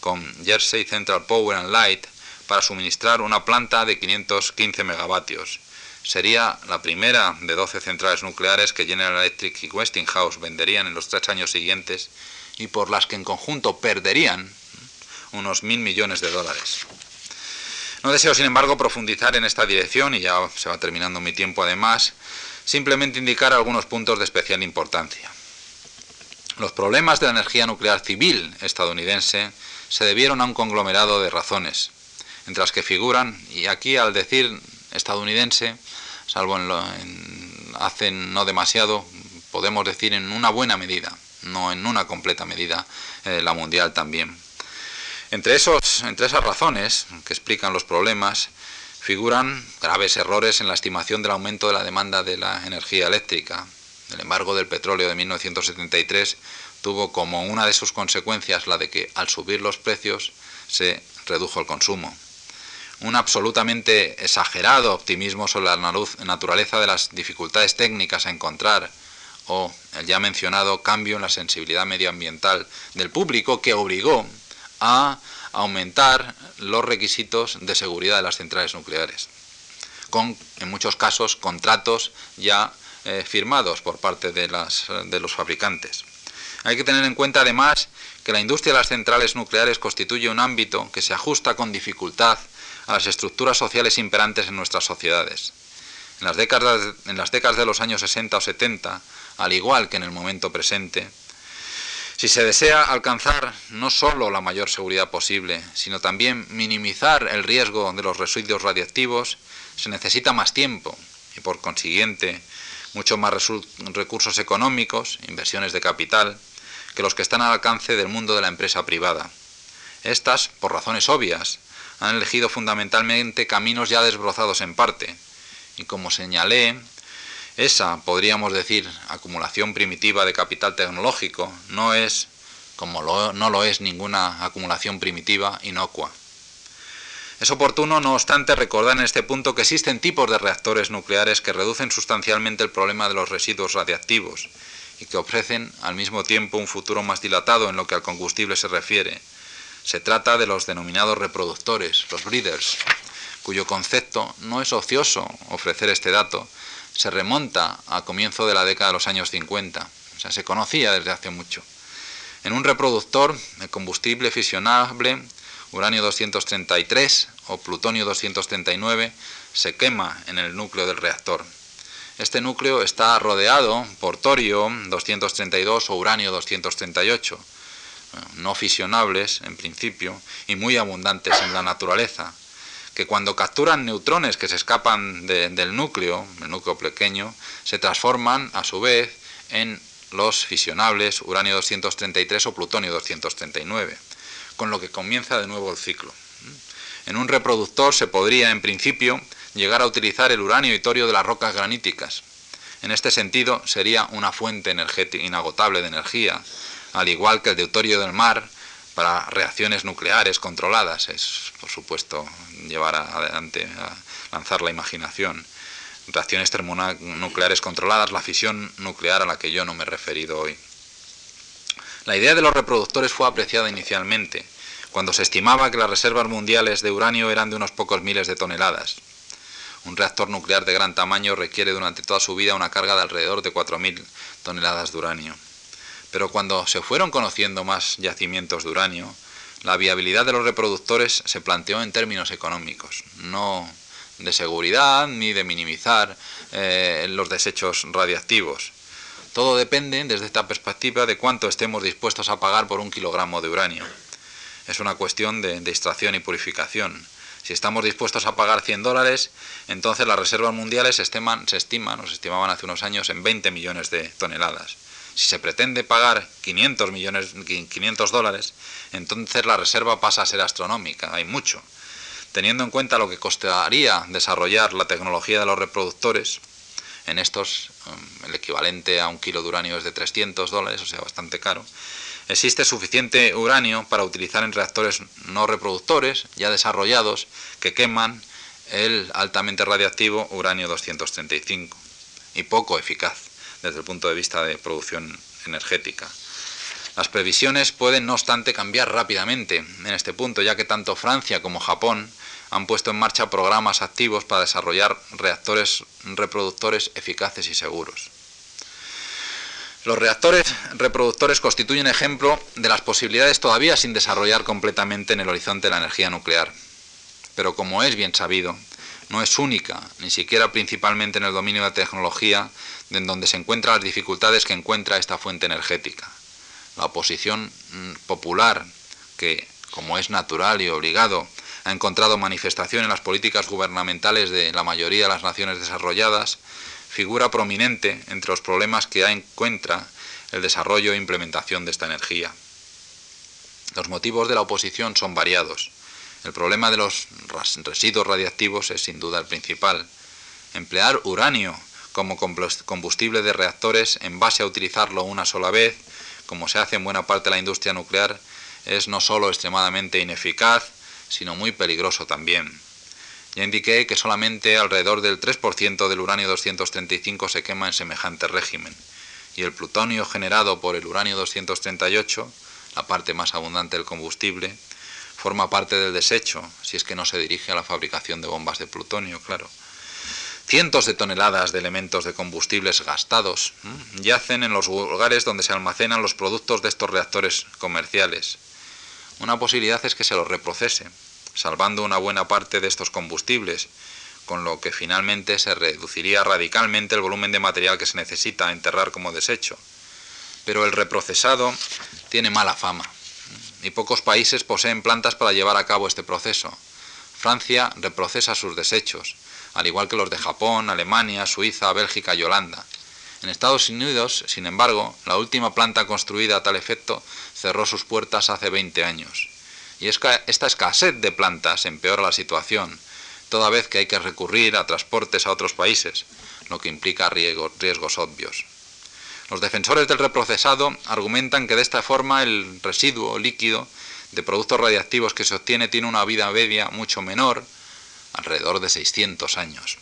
[0.00, 2.06] con Jersey Central Power and Light
[2.46, 5.60] para suministrar una planta de 515 megavatios.
[6.02, 11.08] Sería la primera de 12 centrales nucleares que General Electric y Westinghouse venderían en los
[11.08, 12.10] tres años siguientes
[12.56, 14.50] y por las que en conjunto perderían
[15.32, 16.86] unos mil millones de dólares.
[18.02, 21.62] No deseo, sin embargo, profundizar en esta dirección y ya se va terminando mi tiempo
[21.62, 22.12] además,
[22.64, 25.30] simplemente indicar algunos puntos de especial importancia.
[26.58, 29.50] Los problemas de la energía nuclear civil estadounidense
[29.88, 31.90] se debieron a un conglomerado de razones,
[32.46, 34.58] entre las que figuran, y aquí al decir
[34.92, 35.76] estadounidense,
[36.26, 39.04] salvo en, hace no demasiado,
[39.50, 42.86] podemos decir en una buena medida, no en una completa medida,
[43.24, 44.36] eh, la mundial también.
[45.30, 48.48] Entre, esos, entre esas razones que explican los problemas
[49.00, 53.66] figuran graves errores en la estimación del aumento de la demanda de la energía eléctrica.
[54.12, 56.36] El embargo del petróleo de 1973
[56.80, 60.32] tuvo como una de sus consecuencias la de que al subir los precios
[60.68, 62.16] se redujo el consumo.
[63.00, 65.76] Un absolutamente exagerado optimismo sobre la
[66.24, 68.90] naturaleza de las dificultades técnicas a encontrar
[69.46, 74.26] o el ya mencionado cambio en la sensibilidad medioambiental del público que obligó
[74.80, 75.18] a
[75.52, 79.28] aumentar los requisitos de seguridad de las centrales nucleares,
[80.10, 82.72] con, en muchos casos, contratos ya
[83.04, 86.04] eh, firmados por parte de, las, de los fabricantes.
[86.64, 87.88] Hay que tener en cuenta, además,
[88.24, 92.38] que la industria de las centrales nucleares constituye un ámbito que se ajusta con dificultad
[92.88, 95.52] a las estructuras sociales imperantes en nuestras sociedades.
[96.20, 99.00] En las décadas, en las décadas de los años 60 o 70,
[99.38, 101.08] al igual que en el momento presente,
[102.16, 107.92] si se desea alcanzar no solo la mayor seguridad posible, sino también minimizar el riesgo
[107.92, 109.36] de los residuos radiactivos,
[109.76, 110.96] se necesita más tiempo
[111.36, 112.40] y por consiguiente
[112.94, 113.34] muchos más
[113.92, 116.38] recursos económicos, inversiones de capital,
[116.94, 119.30] que los que están al alcance del mundo de la empresa privada.
[120.02, 121.58] Estas, por razones obvias,
[122.00, 125.14] han elegido fundamentalmente caminos ya desbrozados en parte,
[125.76, 126.80] y como señalé,
[127.56, 132.28] esa, podríamos decir, acumulación primitiva de capital tecnológico no es,
[132.76, 133.02] como
[133.32, 136.10] no lo es ninguna acumulación primitiva inocua.
[137.40, 141.52] Es oportuno, no obstante, recordar en este punto que existen tipos de reactores nucleares que
[141.52, 144.48] reducen sustancialmente el problema de los residuos radiactivos
[145.00, 148.56] y que ofrecen al mismo tiempo un futuro más dilatado en lo que al combustible
[148.56, 149.20] se refiere.
[149.84, 152.78] Se trata de los denominados reproductores, los breeders,
[153.42, 156.48] cuyo concepto no es ocioso ofrecer este dato,
[156.96, 159.86] se remonta a comienzo de la década de los años 50,
[160.16, 161.62] o sea, se conocía desde hace mucho.
[162.42, 165.22] En un reproductor, el combustible fisionable,
[165.72, 169.12] uranio 233 o plutonio 239,
[169.52, 171.44] se quema en el núcleo del reactor.
[172.18, 177.38] Este núcleo está rodeado por torio 232 o uranio 238,
[178.36, 182.32] no fisionables en principio y muy abundantes en la naturaleza
[182.96, 188.64] que cuando capturan neutrones que se escapan del núcleo, el núcleo pequeño, se transforman a
[188.64, 189.14] su vez
[189.50, 189.78] en
[190.12, 193.98] los fisionables uranio 233 o plutonio 239,
[194.56, 196.10] con lo que comienza de nuevo el ciclo.
[197.04, 199.20] En un reproductor se podría, en principio,
[199.52, 202.22] llegar a utilizar el uranio y torio de las rocas graníticas.
[202.80, 204.74] En este sentido, sería una fuente
[205.20, 206.40] inagotable de energía,
[206.94, 208.48] al igual que el deutorio del mar
[208.96, 211.10] para reacciones nucleares controladas.
[211.10, 212.26] Es, por supuesto,
[212.66, 213.94] llevar adelante, a
[214.32, 215.44] lanzar la imaginación.
[216.08, 220.56] Reacciones termonucleares controladas, la fisión nuclear a la que yo no me he referido hoy.
[222.06, 224.46] La idea de los reproductores fue apreciada inicialmente,
[224.92, 228.36] cuando se estimaba que las reservas mundiales de uranio eran de unos pocos miles de
[228.36, 228.96] toneladas.
[229.84, 233.42] Un reactor nuclear de gran tamaño requiere durante toda su vida una carga de alrededor
[233.42, 234.02] de 4.000
[234.42, 235.34] toneladas de uranio.
[236.16, 239.14] Pero cuando se fueron conociendo más yacimientos de uranio,
[239.64, 243.70] la viabilidad de los reproductores se planteó en términos económicos, no
[244.16, 246.16] de seguridad ni de minimizar
[246.52, 248.72] eh, los desechos radiactivos.
[249.34, 253.50] Todo depende, desde esta perspectiva, de cuánto estemos dispuestos a pagar por un kilogramo de
[253.50, 253.84] uranio.
[254.68, 257.06] Es una cuestión de, extracción y purificación.
[257.42, 259.32] Si estamos dispuestos a pagar 100 dólares,
[259.68, 263.22] entonces las reservas mundiales se estiman, se estiman, o se estimaban hace unos años, en
[263.22, 264.78] 20 millones de toneladas.
[265.16, 268.52] Si se pretende pagar 500, millones, 500 dólares,
[268.92, 271.62] entonces la reserva pasa a ser astronómica, hay mucho.
[272.32, 276.40] Teniendo en cuenta lo que costaría desarrollar la tecnología de los reproductores,
[277.06, 280.86] en estos um, el equivalente a un kilo de uranio es de 300 dólares, o
[280.86, 281.64] sea, bastante caro,
[282.28, 287.26] existe suficiente uranio para utilizar en reactores no reproductores ya desarrollados
[287.58, 288.22] que queman
[288.70, 291.78] el altamente radiactivo uranio 235
[292.34, 293.25] y poco eficaz
[293.66, 296.08] desde el punto de vista de producción energética.
[296.96, 301.60] Las previsiones pueden, no obstante, cambiar rápidamente en este punto, ya que tanto Francia como
[301.60, 302.10] Japón
[302.50, 308.10] han puesto en marcha programas activos para desarrollar reactores reproductores eficaces y seguros.
[309.84, 315.68] Los reactores reproductores constituyen ejemplo de las posibilidades todavía sin desarrollar completamente en el horizonte
[315.68, 316.52] de la energía nuclear.
[317.36, 318.56] Pero como es bien sabido,
[319.08, 322.50] no es única, ni siquiera principalmente en el dominio de la tecnología,
[322.90, 326.10] en donde se encuentran las dificultades que encuentra esta fuente energética.
[326.76, 328.66] La oposición mm, popular,
[329.16, 331.26] que, como es natural y obligado,
[331.64, 336.38] ha encontrado manifestación en las políticas gubernamentales de la mayoría de las naciones desarrolladas,
[336.88, 339.86] figura prominente entre los problemas que encuentra
[340.32, 342.32] el desarrollo e implementación de esta energía.
[343.74, 345.70] Los motivos de la oposición son variados.
[346.26, 347.06] El problema de los
[347.62, 349.86] residuos radiactivos es sin duda el principal.
[350.54, 351.56] Emplear uranio
[351.92, 355.76] como combustible de reactores en base a utilizarlo una sola vez,
[356.26, 358.18] como se hace en buena parte de la industria nuclear,
[358.64, 360.64] es no solo extremadamente ineficaz,
[361.08, 362.60] sino muy peligroso también.
[363.36, 368.74] Ya indiqué que solamente alrededor del 3% del uranio 235 se quema en semejante régimen,
[369.36, 372.32] y el plutonio generado por el uranio 238,
[372.74, 374.56] la parte más abundante del combustible,
[375.26, 378.60] forma parte del desecho, si es que no se dirige a la fabricación de bombas
[378.60, 379.50] de plutonio, claro.
[380.46, 383.52] Cientos de toneladas de elementos de combustibles gastados
[383.96, 388.38] yacen en los lugares donde se almacenan los productos de estos reactores comerciales.
[389.18, 390.86] Una posibilidad es que se los reprocese,
[391.34, 393.66] salvando una buena parte de estos combustibles,
[394.26, 398.92] con lo que finalmente se reduciría radicalmente el volumen de material que se necesita enterrar
[398.92, 399.58] como desecho.
[400.44, 401.52] Pero el reprocesado
[402.10, 402.88] tiene mala fama,
[403.62, 406.56] y pocos países poseen plantas para llevar a cabo este proceso.
[407.16, 409.16] Francia reprocesa sus desechos,
[409.54, 412.64] al igual que los de Japón, Alemania, Suiza, Bélgica y Holanda.
[413.22, 417.02] En Estados Unidos, sin embargo, la última planta construida a tal efecto
[417.34, 419.28] cerró sus puertas hace 20 años.
[419.80, 422.78] Y esta escasez de plantas empeora la situación,
[423.28, 426.04] toda vez que hay que recurrir a transportes a otros países,
[426.48, 428.44] lo que implica riesgos obvios.
[429.28, 433.66] Los defensores del reprocesado argumentan que de esta forma el residuo líquido
[434.12, 437.44] de productos radiactivos que se obtiene tiene una vida media mucho menor
[438.12, 439.78] alrededor de 600 años,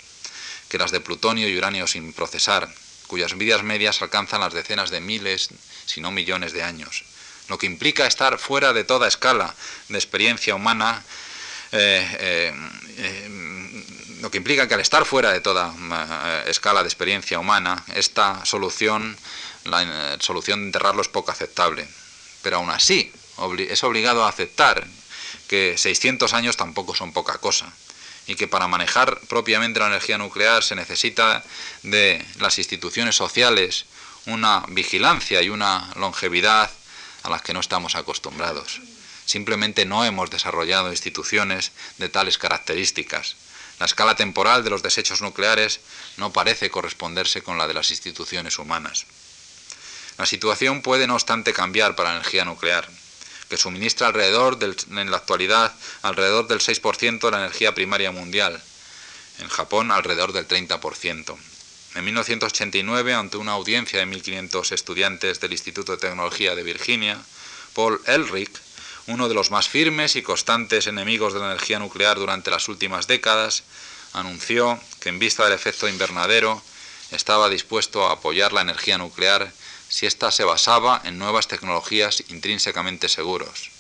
[0.69, 2.73] que las de plutonio y uranio sin procesar,
[3.07, 5.51] cuyas vidas medias alcanzan las decenas de miles,
[5.85, 7.05] si no millones de años,
[7.49, 9.55] lo que implica estar fuera de toda escala
[9.89, 11.05] de experiencia humana,
[11.73, 12.55] eh, eh,
[12.97, 13.29] eh,
[14.25, 15.75] lo que implica que al estar fuera de toda
[16.47, 19.19] escala de experiencia humana, esta solución,
[19.65, 21.87] la solución de enterrarlo es poco aceptable.
[22.41, 23.13] Pero aún así,
[23.69, 24.87] es obligado a aceptar
[25.47, 27.71] que 600 años tampoco son poca cosa
[28.27, 31.45] y que para manejar propiamente la energía nuclear se necesita
[31.83, 33.85] de las instituciones sociales
[34.25, 36.71] una vigilancia y una longevidad
[37.25, 38.81] a las que no estamos acostumbrados.
[39.27, 43.37] Simplemente no hemos desarrollado instituciones de tales características.
[43.79, 45.81] La escala temporal de los desechos nucleares
[46.17, 49.07] no parece corresponderse con la de las instituciones humanas.
[50.19, 52.89] La situación puede, no obstante, cambiar para la energía nuclear
[53.49, 55.73] que suministra alrededor en la actualidad
[56.03, 58.61] alrededor del 6% de la energía primaria mundial.
[59.39, 61.37] En Japón alrededor del 30%.
[61.95, 67.21] En 1989, ante una audiencia de 1.500 estudiantes del Instituto de Tecnología de Virginia,
[67.75, 68.51] Paul Elric,
[69.07, 73.07] uno de los más firmes y constantes enemigos de la energía nuclear durante las últimas
[73.07, 73.65] décadas,
[74.13, 76.63] anunció que en vista del efecto invernadero
[77.11, 79.53] estaba dispuesto a apoyar la energía nuclear
[79.89, 83.71] si ésta se basaba en nuevas tecnologías intrínsecamente seguros.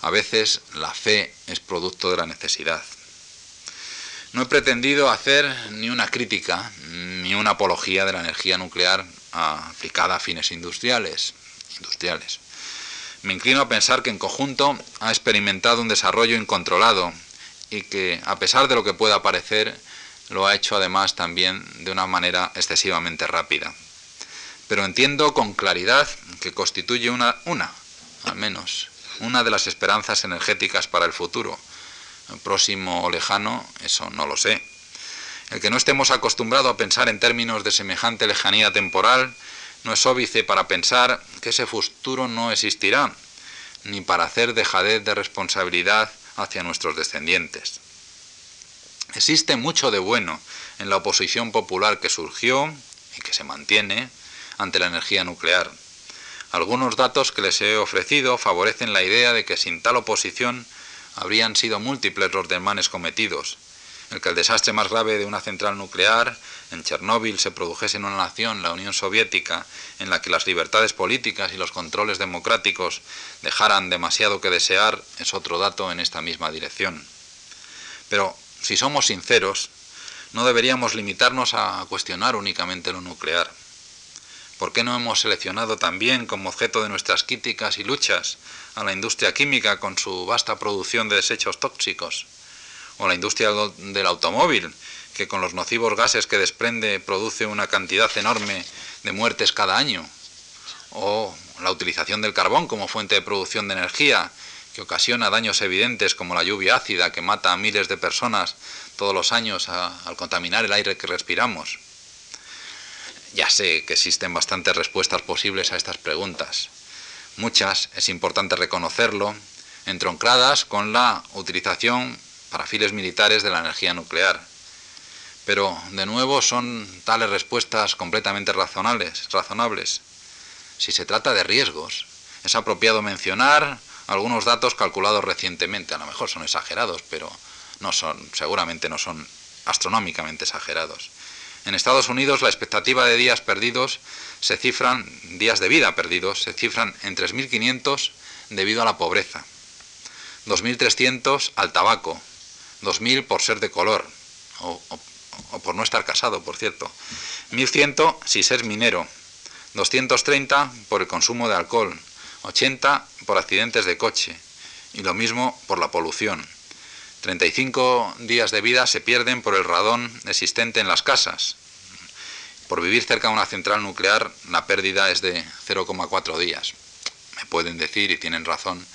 [0.00, 2.82] A veces la fe es producto de la necesidad.
[4.32, 6.70] No he pretendido hacer ni una crítica
[7.22, 11.34] ni una apología de la energía nuclear aplicada a fines industriales.
[11.78, 12.40] industriales.
[13.24, 17.12] Me inclino a pensar que en conjunto ha experimentado un desarrollo incontrolado
[17.70, 19.78] y que, a pesar de lo que pueda parecer,
[20.30, 23.74] lo ha hecho además también de una manera excesivamente rápida
[24.68, 26.08] pero entiendo con claridad
[26.40, 27.36] que constituye una,
[28.24, 28.88] al menos,
[29.20, 31.58] una de las esperanzas energéticas para el futuro.
[32.42, 34.62] próximo o lejano, eso no lo sé.
[35.50, 39.34] El que no estemos acostumbrados a pensar en términos de semejante lejanía temporal
[39.84, 43.14] no es óbice para pensar que ese futuro no existirá,
[43.84, 47.80] ni para hacer dejadez de responsabilidad hacia nuestros descendientes.
[49.14, 50.40] Existe mucho de bueno
[50.78, 52.74] en la oposición popular que surgió
[53.16, 54.08] y que se mantiene
[54.58, 55.70] ante la energía nuclear.
[56.50, 60.66] Algunos datos que les he ofrecido favorecen la idea de que sin tal oposición
[61.16, 63.58] habrían sido múltiples los desmanes cometidos.
[64.14, 66.38] El que el desastre más grave de una central nuclear
[66.70, 69.66] en Chernóbil se produjese en una nación, la Unión Soviética,
[69.98, 73.00] en la que las libertades políticas y los controles democráticos
[73.42, 77.04] dejaran demasiado que desear, es otro dato en esta misma dirección.
[78.08, 79.70] Pero, si somos sinceros,
[80.32, 83.50] no deberíamos limitarnos a cuestionar únicamente lo nuclear.
[84.58, 88.38] ¿Por qué no hemos seleccionado también como objeto de nuestras críticas y luchas
[88.76, 92.26] a la industria química con su vasta producción de desechos tóxicos?
[92.98, 94.72] ¿O la industria del automóvil,
[95.14, 98.64] que con los nocivos gases que desprende produce una cantidad enorme
[99.02, 100.08] de muertes cada año?
[100.90, 104.30] ¿O la utilización del carbón como fuente de producción de energía,
[104.74, 108.56] que ocasiona daños evidentes como la lluvia ácida que mata a miles de personas
[108.96, 111.78] todos los años al contaminar el aire que respiramos?
[113.34, 116.70] Ya sé que existen bastantes respuestas posibles a estas preguntas.
[117.36, 119.34] muchas, es importante reconocerlo,
[119.86, 122.16] entroncadas con la utilización
[122.54, 124.40] para fines militares de la energía nuclear.
[125.44, 129.28] Pero, de nuevo, son tales respuestas completamente razonables.
[129.32, 130.02] razonables.
[130.78, 132.06] Si se trata de riesgos,
[132.44, 135.96] es apropiado mencionar algunos datos calculados recientemente.
[135.96, 137.28] A lo mejor son exagerados, pero
[137.80, 139.26] no son, seguramente no son
[139.64, 141.10] astronómicamente exagerados.
[141.64, 143.98] En Estados Unidos la expectativa de días perdidos
[144.40, 145.04] se cifran,
[145.40, 148.12] días de vida perdidos, se cifran en 3.500
[148.50, 149.44] debido a la pobreza,
[150.46, 152.22] 2.300 al tabaco,
[152.84, 154.06] 2.000 por ser de color,
[154.60, 156.90] o, o, por no estar casado, por cierto,
[157.52, 159.06] 1.100 si ser minero,
[159.74, 161.98] 230 por el consumo de alcohol,
[162.42, 164.36] 80 por accidentes de coche,
[164.92, 166.46] y lo mismo por la polución.
[167.22, 171.56] 35 días de vida se pierden por el radón existente en las casas.
[172.68, 176.74] Por vivir cerca de una central nuclear, la pérdida es de 0,4 días.
[177.36, 178.86] Me pueden decir, y tienen razón,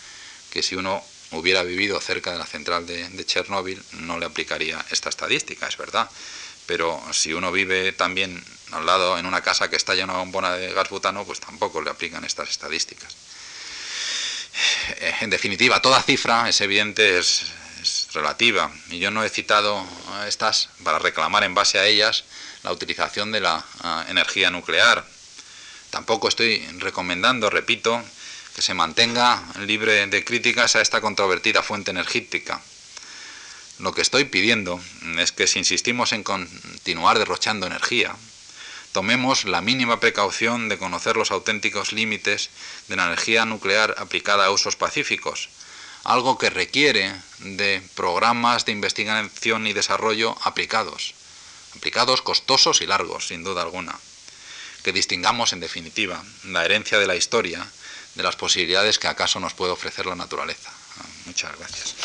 [0.52, 5.10] que si uno hubiera vivido cerca de la central de, Chernóbil, no le aplicaría esta
[5.10, 6.10] estadística, es verdad.
[6.66, 10.54] Pero si uno vive también al lado en una casa que está llena de bombona
[10.54, 13.16] de gas butano, pues tampoco le aplican estas estadísticas.
[15.22, 17.54] En definitiva, toda cifra, es evidente, es,
[18.14, 18.72] relativa.
[18.90, 19.86] Y yo no he citado
[20.28, 22.26] estas para reclamar en base a ellas
[22.64, 23.64] la utilización de la
[24.10, 25.06] energía nuclear.
[25.90, 28.04] Tampoco estoy recomendando, repito,
[28.60, 32.60] que se mantenga libre de críticas a esta controvertida fuente energética.
[33.78, 34.82] Lo que estoy pidiendo
[35.18, 38.18] es que si insistimos en continuar derrochando energía,
[38.92, 42.50] tomemos la mínima precaución de conocer los auténticos límites
[42.90, 45.48] de la energía nuclear aplicada a usos pacíficos,
[46.04, 51.14] algo que requiere de programas de investigación y desarrollo aplicados,
[51.78, 53.98] aplicados costosos y largos, sin duda alguna,
[54.84, 57.66] que distingamos en definitiva la herencia de la historia
[58.20, 60.70] de las posibilidades que acaso nos puede ofrecer la naturaleza.
[61.26, 61.96] Muchas gracias.